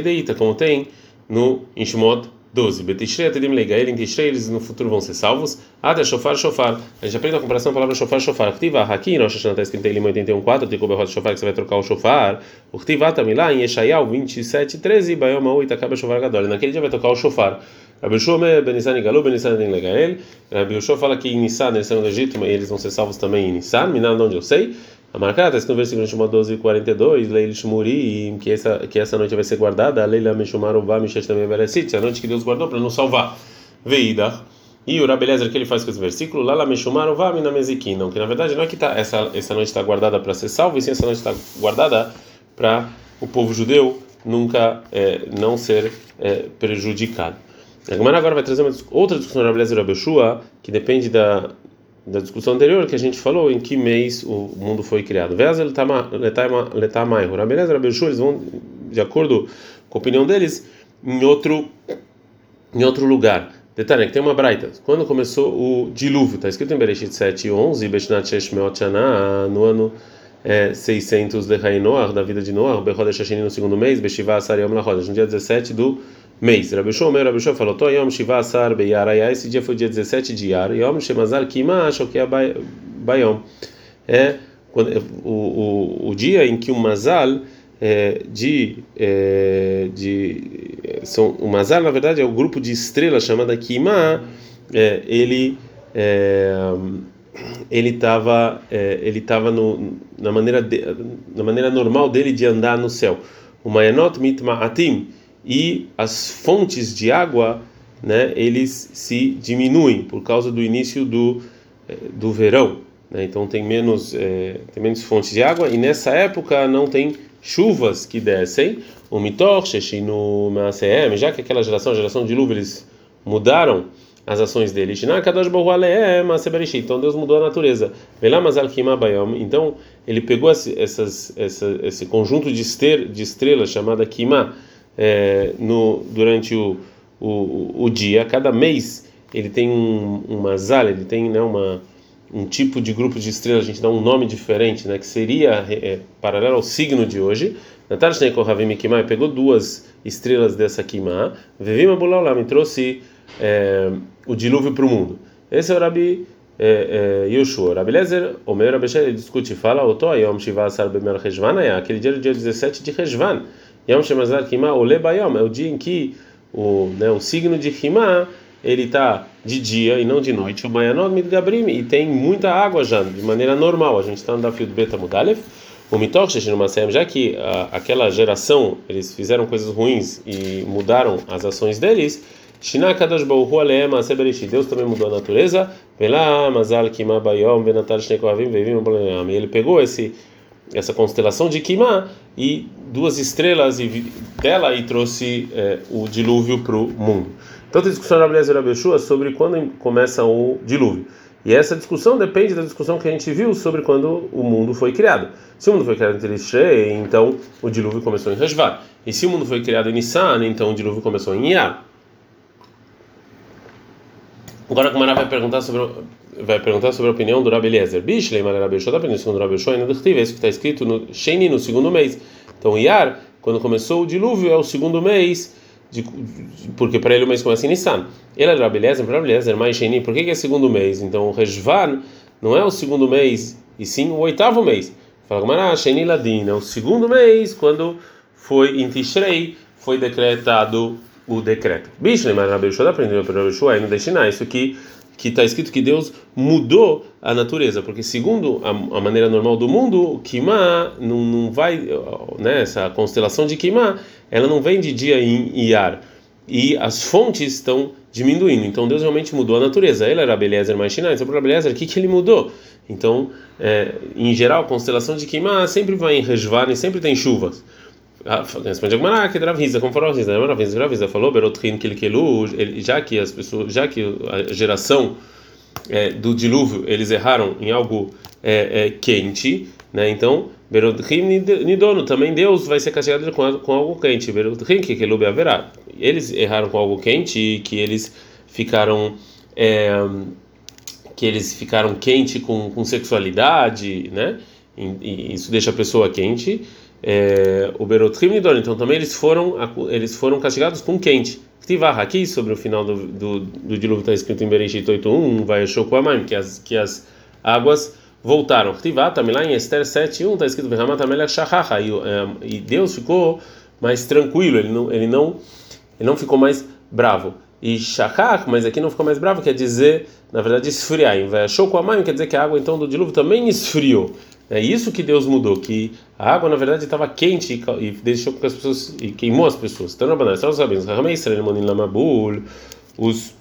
deita, 0.00 0.34
como 0.34 0.54
tem 0.54 0.88
no 1.28 1.62
Inshmod 1.76 2.30
12. 2.56 2.82
Betishrei 2.84 3.26
atedim 3.28 3.48
leigael, 3.48 3.86
em 3.86 3.94
Tishrei 3.94 4.28
eles 4.28 4.48
no 4.48 4.58
futuro 4.58 4.88
vão 4.88 4.98
ser 4.98 5.12
salvos. 5.12 5.58
Ada 5.82 6.02
shofar 6.02 6.34
shofar. 6.36 6.80
A 7.02 7.04
gente 7.04 7.14
aprende 7.14 7.36
a 7.36 7.40
comparação 7.40 7.70
da 7.70 7.74
palavra 7.74 7.94
shofar 7.94 8.18
shofar. 8.18 8.50
Ktiva 8.54 8.78
em 9.06 9.18
Rosh 9.18 9.34
Hashanah 9.34 9.52
está 9.52 9.62
escrito 9.62 9.84
em 9.84 9.92
Lim 9.92 10.00
81.4, 10.00 10.66
Tico 10.66 10.88
Behot 10.88 11.06
shofar, 11.10 11.34
que 11.34 11.40
você 11.40 11.44
vai 11.44 11.52
trocar 11.52 11.76
o 11.76 11.82
shofar. 11.82 12.42
O 12.72 12.78
Ktiva 12.78 13.12
tamilá 13.12 13.52
em 13.52 13.60
Yeshayahu 13.60 14.10
27.13, 14.10 15.16
Bayom 15.16 15.46
Aui 15.46 15.66
Takaba 15.66 15.94
shofar 15.96 16.18
gadol. 16.18 16.48
Naquele 16.48 16.72
dia 16.72 16.80
vai 16.80 16.88
tocar 16.88 17.10
o 17.10 17.14
shofar. 17.14 17.60
Rabi 18.02 18.18
Shome, 18.20 18.60
Benissan 18.62 18.98
e 18.98 19.02
Galu, 19.02 19.22
Benissan 19.22 19.62
e 19.62 19.70
Legael. 19.70 20.16
Rabi 20.52 20.74
Yoshua 20.74 20.98
fala 20.98 21.16
que 21.16 21.28
em 21.28 21.40
Nissan 21.40 21.68
eles 21.74 21.86
são 21.86 22.00
do 22.00 22.08
Egito, 22.08 22.38
mas 22.38 22.50
eles 22.50 22.68
vão 22.68 22.78
ser 22.78 22.90
salvos 22.90 23.16
também 23.16 23.48
em 23.48 23.52
Nissan. 23.52 23.86
Minan, 23.86 24.18
onde 24.22 24.34
eu 24.34 24.42
sei. 24.42 24.76
A 25.16 25.18
marcada 25.18 25.56
está 25.56 25.72
no 25.72 25.78
versículo 25.78 26.06
Shema 26.06 26.28
12, 26.28 26.58
42, 26.58 27.30
Leil 27.30 27.54
Shmuri, 27.54 28.36
que 28.38 28.50
essa, 28.50 28.80
que 28.80 28.98
essa 28.98 29.16
noite 29.16 29.34
vai 29.34 29.42
ser 29.42 29.56
guardada, 29.56 30.04
Leila 30.04 30.34
Meshumar 30.34 30.76
Uvá 30.76 31.00
Mishesh 31.00 31.26
também 31.26 31.44
a 31.44 32.00
noite 32.02 32.20
que 32.20 32.26
Deus 32.26 32.42
guardou 32.42 32.68
para 32.68 32.78
nos 32.78 32.92
salvar. 32.92 33.34
Veida. 33.82 34.42
E 34.86 35.00
o 35.00 35.06
Rabelezer 35.06 35.50
que 35.50 35.56
ele 35.56 35.64
faz 35.64 35.84
com 35.84 35.90
esse 35.90 35.98
versículo, 35.98 36.42
Lala 36.42 36.66
Meshumar 36.66 37.08
Uvá 37.08 37.32
Minamezikin, 37.32 37.96
não, 37.96 38.10
que 38.10 38.18
na 38.18 38.26
verdade 38.26 38.54
não 38.54 38.62
é 38.62 38.66
que 38.66 38.76
tá, 38.76 38.92
essa, 38.94 39.30
essa 39.32 39.54
noite 39.54 39.68
está 39.68 39.82
guardada 39.82 40.20
para 40.20 40.34
ser 40.34 40.50
salvo, 40.50 40.76
e 40.76 40.82
sim 40.82 40.90
essa 40.90 41.06
noite 41.06 41.16
está 41.16 41.34
guardada 41.60 42.12
para 42.54 42.86
o 43.18 43.26
povo 43.26 43.54
judeu 43.54 44.02
nunca 44.22 44.82
é, 44.92 45.22
não 45.40 45.56
ser 45.56 45.92
é, 46.20 46.44
prejudicado. 46.58 47.36
A 47.90 47.94
agora 47.94 48.34
vai 48.34 48.42
trazer 48.42 48.60
uma, 48.60 48.76
outra 48.90 49.16
discussão 49.16 49.40
do 49.40 49.46
Rabelezer 49.46 49.78
e 49.78 49.80
Rabeshua, 49.80 50.42
que 50.62 50.70
depende 50.70 51.08
da 51.08 51.52
da 52.06 52.20
discussão 52.20 52.54
anterior 52.54 52.86
que 52.86 52.94
a 52.94 52.98
gente 52.98 53.18
falou 53.18 53.50
em 53.50 53.58
que 53.58 53.76
mês 53.76 54.22
o 54.22 54.52
mundo 54.56 54.82
foi 54.82 55.02
criado. 55.02 55.34
Vez 55.36 55.58
eles 55.58 55.72
vão 58.18 58.42
de 58.90 59.00
acordo 59.00 59.48
com 59.90 59.98
a 59.98 60.00
opinião 60.00 60.24
deles 60.24 60.66
em 61.04 61.24
outro 61.24 61.68
em 62.74 62.84
outro 62.84 63.06
lugar. 63.06 63.52
Detalhe, 63.74 64.06
que 64.06 64.12
tem 64.12 64.22
uma 64.22 64.34
braita. 64.34 64.70
Quando 64.84 65.04
começou 65.04 65.52
o 65.52 65.90
dilúvio, 65.90 66.36
está 66.36 66.48
escrito 66.48 66.72
em 66.72 66.78
Bereshit 66.78 67.14
7 67.14 67.48
e 67.48 67.50
11, 67.50 67.88
Beshnat 67.88 68.26
Sheshmeot 68.28 68.78
Shana, 68.78 69.48
no 69.48 69.64
ano 69.64 69.92
é, 70.42 70.72
600 70.72 71.46
de 71.46 71.56
Rainoar, 71.56 72.12
da 72.12 72.22
vida 72.22 72.40
de 72.40 72.52
Noar, 72.52 72.80
Bechodesh 72.80 73.18
Hasheni 73.18 73.42
no 73.42 73.50
segundo 73.50 73.76
mês, 73.76 74.00
Beshiva 74.00 74.36
Asar 74.36 74.58
Yom 74.58 74.72
Lachodesh, 74.72 75.08
no 75.08 75.14
dia 75.14 75.26
17 75.26 75.74
do 75.74 76.00
mês. 76.40 76.72
Rabi 76.72 76.92
Shua, 76.92 77.10
meu 77.10 77.24
Rabi 77.24 77.40
Shua 77.40 77.54
falou, 77.54 77.74
To 77.74 77.88
Yom 77.88 78.10
Shiva 78.10 78.38
Asar 78.38 78.74
Beyar 78.74 79.08
Ayah, 79.08 79.32
esse 79.32 79.48
dia 79.48 79.62
foi 79.62 79.74
dia 79.74 79.88
17 79.88 80.34
de 80.34 80.48
Yar, 80.48 80.72
Yom 80.72 81.00
Shemazal 81.00 81.46
Kima 81.46 81.90
Shokea 81.90 82.28
Bayom. 83.04 83.40
É 84.06 84.36
o, 85.24 85.30
o, 85.30 86.10
o 86.10 86.14
dia 86.14 86.46
em 86.46 86.56
que 86.56 86.70
o 86.70 86.76
Mazal 86.76 87.40
é, 87.80 88.22
de, 88.32 88.78
é, 88.96 89.88
de 89.94 90.42
são, 91.04 91.30
o 91.40 91.48
Mazal 91.48 91.82
na 91.82 91.90
verdade 91.90 92.20
é 92.20 92.24
o 92.24 92.32
grupo 92.32 92.60
de 92.60 92.72
estrelas 92.72 93.24
chamada 93.24 93.56
Kima 93.56 94.22
é, 94.72 95.02
ele 95.06 95.58
é, 95.94 96.54
ele 97.70 97.90
estava 97.90 98.62
é, 98.70 98.98
ele 99.02 99.18
estava 99.18 99.52
na 100.18 100.32
maneira 100.32 100.62
de, 100.62 100.84
na 101.34 101.44
maneira 101.44 101.70
normal 101.70 102.08
dele 102.08 102.32
de 102.32 102.46
andar 102.46 102.78
no 102.78 102.88
céu 102.88 103.18
o 103.62 103.70
Mayanot 103.70 104.18
Mitma'atim 104.18 105.08
e 105.46 105.88
as 105.96 106.30
fontes 106.30 106.94
de 106.94 107.12
água 107.12 107.62
né 108.02 108.32
eles 108.36 108.90
se 108.92 109.30
diminuem 109.30 110.02
por 110.02 110.22
causa 110.22 110.50
do 110.50 110.62
início 110.62 111.04
do 111.04 111.42
é, 111.88 111.96
do 112.12 112.32
verão 112.32 112.80
né? 113.10 113.24
então 113.24 113.46
tem 113.46 113.62
menos 113.62 114.10
tem 114.10 114.82
menos 114.82 115.02
fontes 115.02 115.30
de 115.30 115.42
água 115.42 115.68
e 115.68 115.78
nessa 115.78 116.10
época 116.10 116.66
não 116.66 116.86
tem 116.86 117.14
chuvas 117.46 118.04
que 118.04 118.18
descem, 118.18 118.80
o 119.08 119.20
mitor 119.20 119.64
sheshinu 119.64 120.50
maaseem, 120.50 121.16
já 121.16 121.30
que 121.30 121.40
aquela 121.40 121.62
geração, 121.62 121.92
a 121.92 121.94
geração 121.94 122.22
de 122.22 122.28
dilúvio, 122.28 122.54
eles 122.54 122.90
mudaram 123.24 123.84
as 124.26 124.40
ações 124.40 124.72
deles. 124.72 125.00
Então 125.00 127.00
Deus 127.00 127.14
mudou 127.14 127.36
a 127.36 127.40
natureza. 127.40 127.92
Então 129.38 129.74
ele 130.06 130.20
pegou 130.20 130.50
essas, 130.50 131.32
essa, 131.36 131.80
esse 131.84 132.06
conjunto 132.06 132.52
de, 132.52 132.62
ester, 132.62 133.06
de 133.06 133.22
estrelas 133.22 133.70
chamada 133.70 134.04
Kima 134.04 134.56
é, 134.96 135.52
no, 135.58 136.04
durante 136.10 136.54
o, 136.54 136.76
o, 137.20 137.84
o 137.84 137.90
dia. 137.90 138.24
Cada 138.24 138.52
mês 138.52 139.08
ele 139.34 139.48
tem 139.48 139.68
um, 139.68 140.22
um 140.28 140.42
ele 140.88 141.04
tem 141.04 141.30
né, 141.30 141.40
uma 141.40 141.82
um 142.32 142.44
tipo 142.44 142.80
de 142.80 142.92
grupo 142.92 143.18
de 143.18 143.30
estrelas, 143.30 143.64
a 143.64 143.66
gente 143.66 143.80
dá 143.80 143.88
um 143.88 144.00
nome 144.00 144.26
diferente, 144.26 144.88
né, 144.88 144.98
que 144.98 145.06
seria 145.06 145.64
é, 145.70 146.00
paralelo 146.20 146.56
ao 146.56 146.62
signo 146.62 147.06
de 147.06 147.20
hoje. 147.20 147.56
Natal 147.88 148.12
Shnei 148.12 148.32
Kohavim 148.32 148.74
Kimai 148.74 149.04
pegou 149.04 149.28
duas 149.28 149.88
estrelas 150.04 150.56
dessa 150.56 150.82
Kimá, 150.82 151.34
Vevim 151.58 151.86
Abulaulam, 151.86 152.42
trouxe 152.44 153.02
é, 153.40 153.92
o 154.26 154.34
dilúvio 154.34 154.72
para 154.72 154.84
o 154.84 154.88
mundo. 154.88 155.18
Esse 155.50 155.72
é 155.72 155.76
o 155.76 155.78
Rabi 155.78 156.26
é, 156.58 157.26
é. 157.28 157.74
Rabi 157.74 157.92
Lezer, 157.92 158.36
o 158.44 158.54
meu 158.54 158.72
Rabi 158.72 158.86
ele 158.96 159.12
discute 159.12 159.52
e 159.52 159.56
fala, 159.56 159.84
Oto 159.84 160.08
Ayom 160.08 160.38
Shiva 160.38 160.66
Bemer 160.92 161.16
Rejvan, 161.16 161.60
é 161.60 161.76
aquele 161.76 162.00
dia, 162.00 162.18
dia 162.18 162.32
17 162.32 162.82
de 162.82 162.90
Rejvan. 162.90 163.42
Yom 163.88 164.02
Shemazar 164.02 164.48
Kimá, 164.48 164.72
Ole 164.72 164.98
Bayom, 164.98 165.36
é 165.36 165.42
o 165.42 165.48
dia 165.48 165.68
em 165.68 165.78
que 165.78 166.16
o, 166.52 166.90
né, 166.98 167.10
o 167.10 167.20
signo 167.20 167.58
de 167.58 167.70
Kimá 167.70 168.26
ele 168.64 168.84
está 168.84 169.26
de 169.44 169.60
dia 169.60 170.00
e 170.00 170.04
não 170.04 170.20
de 170.20 170.32
noite. 170.32 170.66
O 170.66 170.70
Mayanot 170.70 171.14
Midgabrim 171.14 171.68
e 171.68 171.84
tem 171.84 172.06
muita 172.06 172.50
água 172.50 172.82
já, 172.82 173.02
de 173.02 173.22
maneira 173.22 173.54
normal. 173.54 173.98
A 173.98 174.02
gente 174.02 174.16
está 174.16 174.32
no 174.32 174.42
Dafio 174.42 174.66
do 174.66 174.74
Beta 174.74 174.96
Mudalev. 174.96 175.38
O 175.88 175.98
Mitoch 175.98 176.36
já 176.90 177.04
que 177.04 177.36
uh, 177.38 177.68
aquela 177.70 178.10
geração 178.10 178.78
eles 178.88 179.14
fizeram 179.14 179.46
coisas 179.46 179.72
ruins 179.72 180.20
e 180.26 180.64
mudaram 180.66 181.18
as 181.28 181.44
ações 181.44 181.78
deles. 181.78 182.24
Deus 184.50 184.66
também 184.66 184.84
mudou 184.84 185.06
a 185.06 185.10
natureza. 185.10 185.70
Ele 189.28 189.46
pegou 189.46 189.80
esse 189.80 190.12
essa 190.74 190.92
constelação 190.92 191.48
de 191.48 191.60
Kima 191.60 192.10
e 192.36 192.66
duas 192.92 193.18
estrelas 193.18 193.78
dela 194.42 194.74
e 194.74 194.84
trouxe 194.84 195.48
eh, 195.52 195.80
o 195.90 196.08
dilúvio 196.08 196.62
para 196.62 196.76
o 196.76 196.88
mundo. 196.88 197.28
Então 197.68 197.82
tem 197.82 197.90
discussão 197.90 198.18
na 198.18 198.26
Beleza 198.26 198.52
e 198.52 198.98
sobre 198.98 199.32
quando 199.32 199.70
começa 199.78 200.24
o 200.24 200.58
dilúvio. 200.64 201.06
E 201.44 201.54
essa 201.54 201.76
discussão 201.76 202.18
depende 202.18 202.54
da 202.54 202.62
discussão 202.62 202.98
que 202.98 203.06
a 203.06 203.10
gente 203.10 203.30
viu 203.32 203.54
sobre 203.54 203.82
quando 203.82 204.28
o 204.32 204.42
mundo 204.42 204.74
foi 204.74 204.92
criado. 204.92 205.28
Se 205.58 205.70
o 205.70 205.74
mundo 205.74 205.84
foi 205.84 205.94
criado 205.94 206.16
em 206.16 206.18
Telishe, 206.18 206.58
então 206.90 207.36
o 207.62 207.70
dilúvio 207.70 208.02
começou 208.02 208.32
em 208.32 208.36
Rashvar. 208.36 208.82
E 209.06 209.12
se 209.12 209.26
o 209.26 209.30
mundo 209.30 209.46
foi 209.46 209.62
criado 209.62 209.88
em 209.88 209.92
Nissan, 209.92 210.44
então 210.44 210.72
o 210.72 210.74
dilúvio 210.74 211.00
começou 211.00 211.36
em 211.36 211.50
Iyar. 211.50 211.84
Agora 214.68 214.88
a 214.88 214.90
Kumara 214.90 215.14
vai 215.14 215.28
perguntar 215.28 215.60
sobre 215.60 215.88
vai 216.38 216.60
perguntar 216.60 216.92
sobre 216.92 217.10
a 217.10 217.14
opinião 217.14 217.42
do 217.42 217.48
Rabi 217.48 217.68
Eliezer. 217.68 218.02
Bishlei 218.02 218.42
Rabi 218.42 218.76
Yoshua, 218.76 218.92
da 218.92 218.98
opinião 218.98 219.16
segundo 219.18 219.38
Rabi 219.38 219.54
Yoshua, 219.54 219.74
ainda 219.74 219.86
é 220.18 220.22
isso 220.22 220.32
que 220.32 220.38
está 220.38 220.48
escrito 220.48 220.84
no 220.84 221.06
Sheni, 221.12 221.48
no 221.48 221.58
segundo 221.58 221.90
mês. 221.90 222.20
Então 222.66 222.76
Iyar, 222.76 223.20
quando 223.40 223.60
começou 223.60 224.02
o 224.02 224.06
dilúvio, 224.06 224.50
é 224.50 224.56
o 224.56 224.64
segundo 224.64 225.00
mês 225.00 225.54
de, 225.88 226.04
porque 226.76 226.98
para 226.98 227.14
ele 227.14 227.22
o 227.22 227.28
mês 227.28 227.40
começa 227.40 227.64
em 227.64 227.68
Nissan. 227.68 228.06
Ele 228.36 228.50
é 228.50 228.54
Rabelezer, 228.56 229.06
para 229.06 229.22
mais 229.56 229.76
Sheni, 229.76 230.00
por 230.00 230.12
que, 230.12 230.24
que 230.24 230.30
é 230.30 230.34
segundo 230.34 230.68
mês? 230.68 231.00
Então 231.00 231.28
o 231.28 231.30
Rejvan 231.30 232.02
não 232.42 232.56
é 232.56 232.64
o 232.64 232.70
segundo 232.72 233.08
mês, 233.08 233.56
e 233.78 233.86
sim 233.86 234.10
o 234.10 234.16
oitavo 234.16 234.64
mês. 234.64 234.92
Fala 235.28 235.42
Gamara, 235.42 235.76
Sheni 235.76 236.04
Ladin, 236.04 236.48
é 236.48 236.54
o 236.54 236.60
segundo 236.60 237.08
mês, 237.08 237.54
quando 237.54 237.98
foi 238.34 238.80
em 238.80 238.90
Tishrei, 238.90 239.56
foi 239.76 239.96
decretado 239.96 240.98
o 241.24 241.40
decreto. 241.40 241.88
Bicho, 242.00 242.34
mas 242.34 242.50
Rabi 242.50 242.72
Shua 242.72 242.90
aprendeu 242.90 243.24
para 243.24 243.42
Rabi 243.42 243.52
Shua, 243.52 243.78
não 243.78 243.88
deixa 243.88 244.28
isso 244.28 244.42
aqui 244.42 244.76
que 245.16 245.28
está 245.28 245.44
escrito 245.44 245.72
que 245.72 245.80
Deus 245.80 246.12
mudou 246.34 247.06
a 247.22 247.34
natureza, 247.34 247.82
porque 247.82 248.02
segundo 248.02 248.60
a, 248.62 248.70
a 248.70 249.00
maneira 249.00 249.28
normal 249.28 249.56
do 249.56 249.68
mundo, 249.68 250.20
Kima 250.22 250.92
não, 251.00 251.24
não 251.24 251.50
vai, 251.50 251.88
né, 252.38 252.62
essa 252.62 252.90
constelação 252.90 253.46
de 253.46 253.56
Kima, 253.56 253.98
ela 254.30 254.46
não 254.46 254.60
vem 254.60 254.78
de 254.80 254.92
dia 254.92 255.20
em 255.20 255.58
Iar, 255.58 256.02
e 256.48 256.76
as 256.76 257.02
fontes 257.02 257.54
estão 257.54 257.92
diminuindo, 258.12 258.64
então 258.64 258.86
Deus 258.86 259.02
realmente 259.02 259.34
mudou 259.34 259.56
a 259.56 259.60
natureza. 259.60 260.08
Ele 260.08 260.20
era 260.20 260.36
Beliezer 260.36 260.76
mais 260.76 260.92
Shinai, 260.92 261.14
então 261.14 261.26
para 261.26 261.40
Beliezer, 261.40 261.72
o 261.72 261.74
que, 261.74 261.86
que 261.86 261.98
ele 261.98 262.08
mudou? 262.08 262.52
Então, 262.88 263.30
é, 263.58 263.94
em 264.14 264.32
geral, 264.32 264.62
a 264.62 264.64
constelação 264.64 265.16
de 265.16 265.26
Kima 265.26 265.66
sempre 265.66 265.96
vai 265.96 266.16
em 266.16 266.24
e 266.24 266.76
sempre 266.76 267.00
tem 267.00 267.16
chuvas. 267.16 267.64
Responde 268.64 268.94
a 268.94 268.98
Gemara 268.98 269.28
que 269.28 269.38
Dravisa, 269.38 269.78
como 269.78 269.92
falou 269.92 270.12
Dravisa, 270.12 270.74
Dravisa, 270.74 271.08
falou, 271.08 271.30
Berotrin 271.30 271.78
Kilkelu, 271.78 272.46
já 272.78 273.00
que 273.00 273.18
as 273.18 273.30
pessoas, 273.30 273.72
já 273.72 273.86
que 273.86 274.02
a 274.28 274.52
geração 274.52 275.16
é, 275.88 276.10
do 276.10 276.34
dilúvio 276.34 276.84
eles 276.86 277.10
erraram 277.10 277.56
em 277.60 277.70
algo 277.70 278.10
é, 278.42 278.86
é, 278.86 278.90
quente, 278.90 279.68
né? 279.92 280.10
Então, 280.10 280.50
Berotrin 280.68 281.22
Nidono, 281.64 282.04
também 282.04 282.34
Deus 282.34 282.66
vai 282.66 282.80
ser 282.80 282.90
castigado 282.90 283.30
com, 283.30 283.58
com 283.60 283.72
algo 283.72 284.00
quente. 284.00 284.32
Berotrin 284.32 284.80
Kilkelu 284.80 285.24
haverá. 285.24 285.70
Eles 285.98 286.32
erraram 286.32 286.68
com 286.68 286.78
algo 286.78 286.98
quente 286.98 287.60
que 287.64 287.78
eles 287.78 288.12
ficaram 288.48 289.14
é, 289.54 289.90
que 291.14 291.24
eles 291.24 291.54
ficaram 291.54 291.94
quente 291.94 292.40
com, 292.40 292.70
com 292.70 292.84
sexualidade, 292.84 294.10
né? 294.12 294.38
E, 294.76 294.84
e 295.00 295.34
isso 295.34 295.50
deixa 295.50 295.70
a 295.70 295.72
pessoa 295.72 296.10
quente 296.10 296.62
o 297.78 297.86
Berotrim 297.86 298.32
então 298.34 298.76
também 298.76 298.96
eles 298.96 299.14
foram 299.14 299.54
eles 299.88 300.16
foram 300.16 300.40
castigados 300.40 300.80
com 300.80 300.98
quente. 300.98 301.40
Tivar 301.64 301.98
aqui 301.98 302.26
sobre 302.26 302.52
o 302.52 302.56
final 302.56 302.84
do, 302.84 303.06
do, 303.06 303.40
do 303.40 303.78
dilúvio 303.78 304.00
está 304.00 304.12
escrito 304.12 304.44
em 304.44 304.48
Bereshit 304.48 304.84
8.1, 304.84 305.44
vai 305.44 305.66
Shokuamaim, 305.66 306.24
que 306.24 306.34
as 306.34 306.58
que 306.58 306.76
as 306.76 307.06
águas 307.42 307.96
voltaram. 308.22 308.74
Tivar 308.74 309.12
também 309.12 309.34
lá 309.34 309.44
em 309.44 309.54
Esther 309.54 309.82
7.1 309.82 310.34
está 310.34 310.46
escrito 310.46 310.68
Vehamatamela 310.68 311.26
Shahaha, 311.26 311.80
e, 311.80 311.90
é, 311.90 312.28
e 312.42 312.60
Deus 312.60 312.94
ficou 312.94 313.40
mais 313.80 314.04
tranquilo, 314.04 314.58
ele 314.58 314.68
não 314.68 314.92
ele 314.92 315.06
não 315.06 315.36
ele 315.98 316.08
não 316.08 316.16
ficou 316.16 316.38
mais 316.38 316.64
bravo. 316.90 317.34
E 317.60 317.78
Shakach, 317.78 318.48
mas 318.48 318.64
aqui 318.64 318.80
não 318.80 318.90
ficou 318.90 319.04
mais 319.04 319.18
bravo, 319.18 319.42
quer 319.42 319.54
dizer, 319.54 320.06
na 320.32 320.42
verdade, 320.42 320.68
esfriar. 320.68 321.16
Em 321.16 321.48
Shokuamaim 321.48 322.02
quer 322.02 322.12
dizer 322.12 322.26
que 322.26 322.36
a 322.36 322.42
água 322.42 322.58
então 322.58 322.78
do 322.78 322.86
dilúvio 322.86 323.12
também 323.12 323.48
esfriou. 323.48 324.12
É 324.48 324.60
isso 324.60 324.92
que 324.92 325.02
Deus 325.02 325.26
mudou, 325.26 325.56
que 325.56 325.92
a 326.18 326.34
água 326.34 326.48
na 326.48 326.56
verdade 326.56 326.84
estava 326.84 327.08
quente 327.08 327.62
e, 327.80 327.90
deixou 327.90 328.32
que 328.32 328.46
as 328.46 328.54
pessoas 328.54 328.94
e 329.00 329.10
queimou 329.10 329.46
as 329.46 329.56
pessoas. 329.56 329.94
Então, 329.94 330.06
na 330.06 330.14
banana, 330.14 330.38
nós 330.40 330.56
sabemos, 330.56 330.86
os 332.96 333.36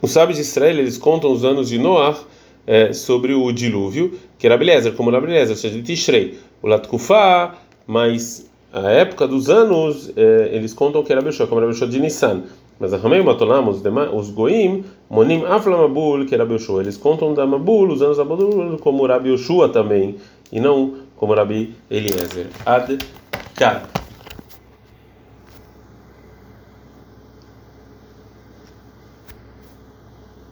os 0.00 0.10
sábios 0.10 0.36
de 0.36 0.42
Israel 0.42 0.78
eles 0.78 0.98
contam 0.98 1.32
os 1.32 1.44
anos 1.44 1.68
de 1.68 1.78
Noah 1.78 2.16
é, 2.66 2.92
sobre 2.92 3.32
o 3.32 3.50
dilúvio, 3.50 4.18
que 4.38 4.46
era 4.46 4.56
Beleza, 4.56 4.90
como 4.92 5.10
era 5.10 5.20
Beleza, 5.20 5.52
ou 5.52 5.56
seja, 5.56 5.74
de 5.74 5.82
Tishrei, 5.82 6.38
o 6.62 6.68
Latkufá, 6.68 7.56
mas 7.86 8.48
a 8.72 8.90
época 8.90 9.26
dos 9.26 9.48
anos 9.48 10.12
é, 10.16 10.50
eles 10.52 10.74
contam 10.74 11.02
que 11.02 11.12
era 11.12 11.22
Beshua, 11.22 11.46
como 11.46 11.60
era 11.60 11.68
Beshua 11.68 11.88
de 11.88 11.98
Nissan. 11.98 12.44
Mas 12.78 12.92
a 12.92 12.98
Ramei 12.98 13.22
Matolam, 13.22 13.68
os, 13.68 13.82
os 14.12 14.30
Goim, 14.30 14.84
Monim 15.08 15.44
Aflamabul, 15.44 16.26
que 16.26 16.34
era 16.34 16.44
Yoshua. 16.44 16.82
Eles 16.82 16.96
contam 16.96 17.32
da 17.32 17.46
Mabul, 17.46 17.96
da 17.98 18.24
Mabul, 18.24 18.78
como 18.78 19.06
Rabi 19.06 19.30
Yoshua 19.30 19.68
também, 19.68 20.16
e 20.52 20.60
não 20.60 20.94
como 21.16 21.34
Rabi 21.34 21.74
Eliezer. 21.90 22.48
Ad 22.66 22.98
Kad. 23.54 24.05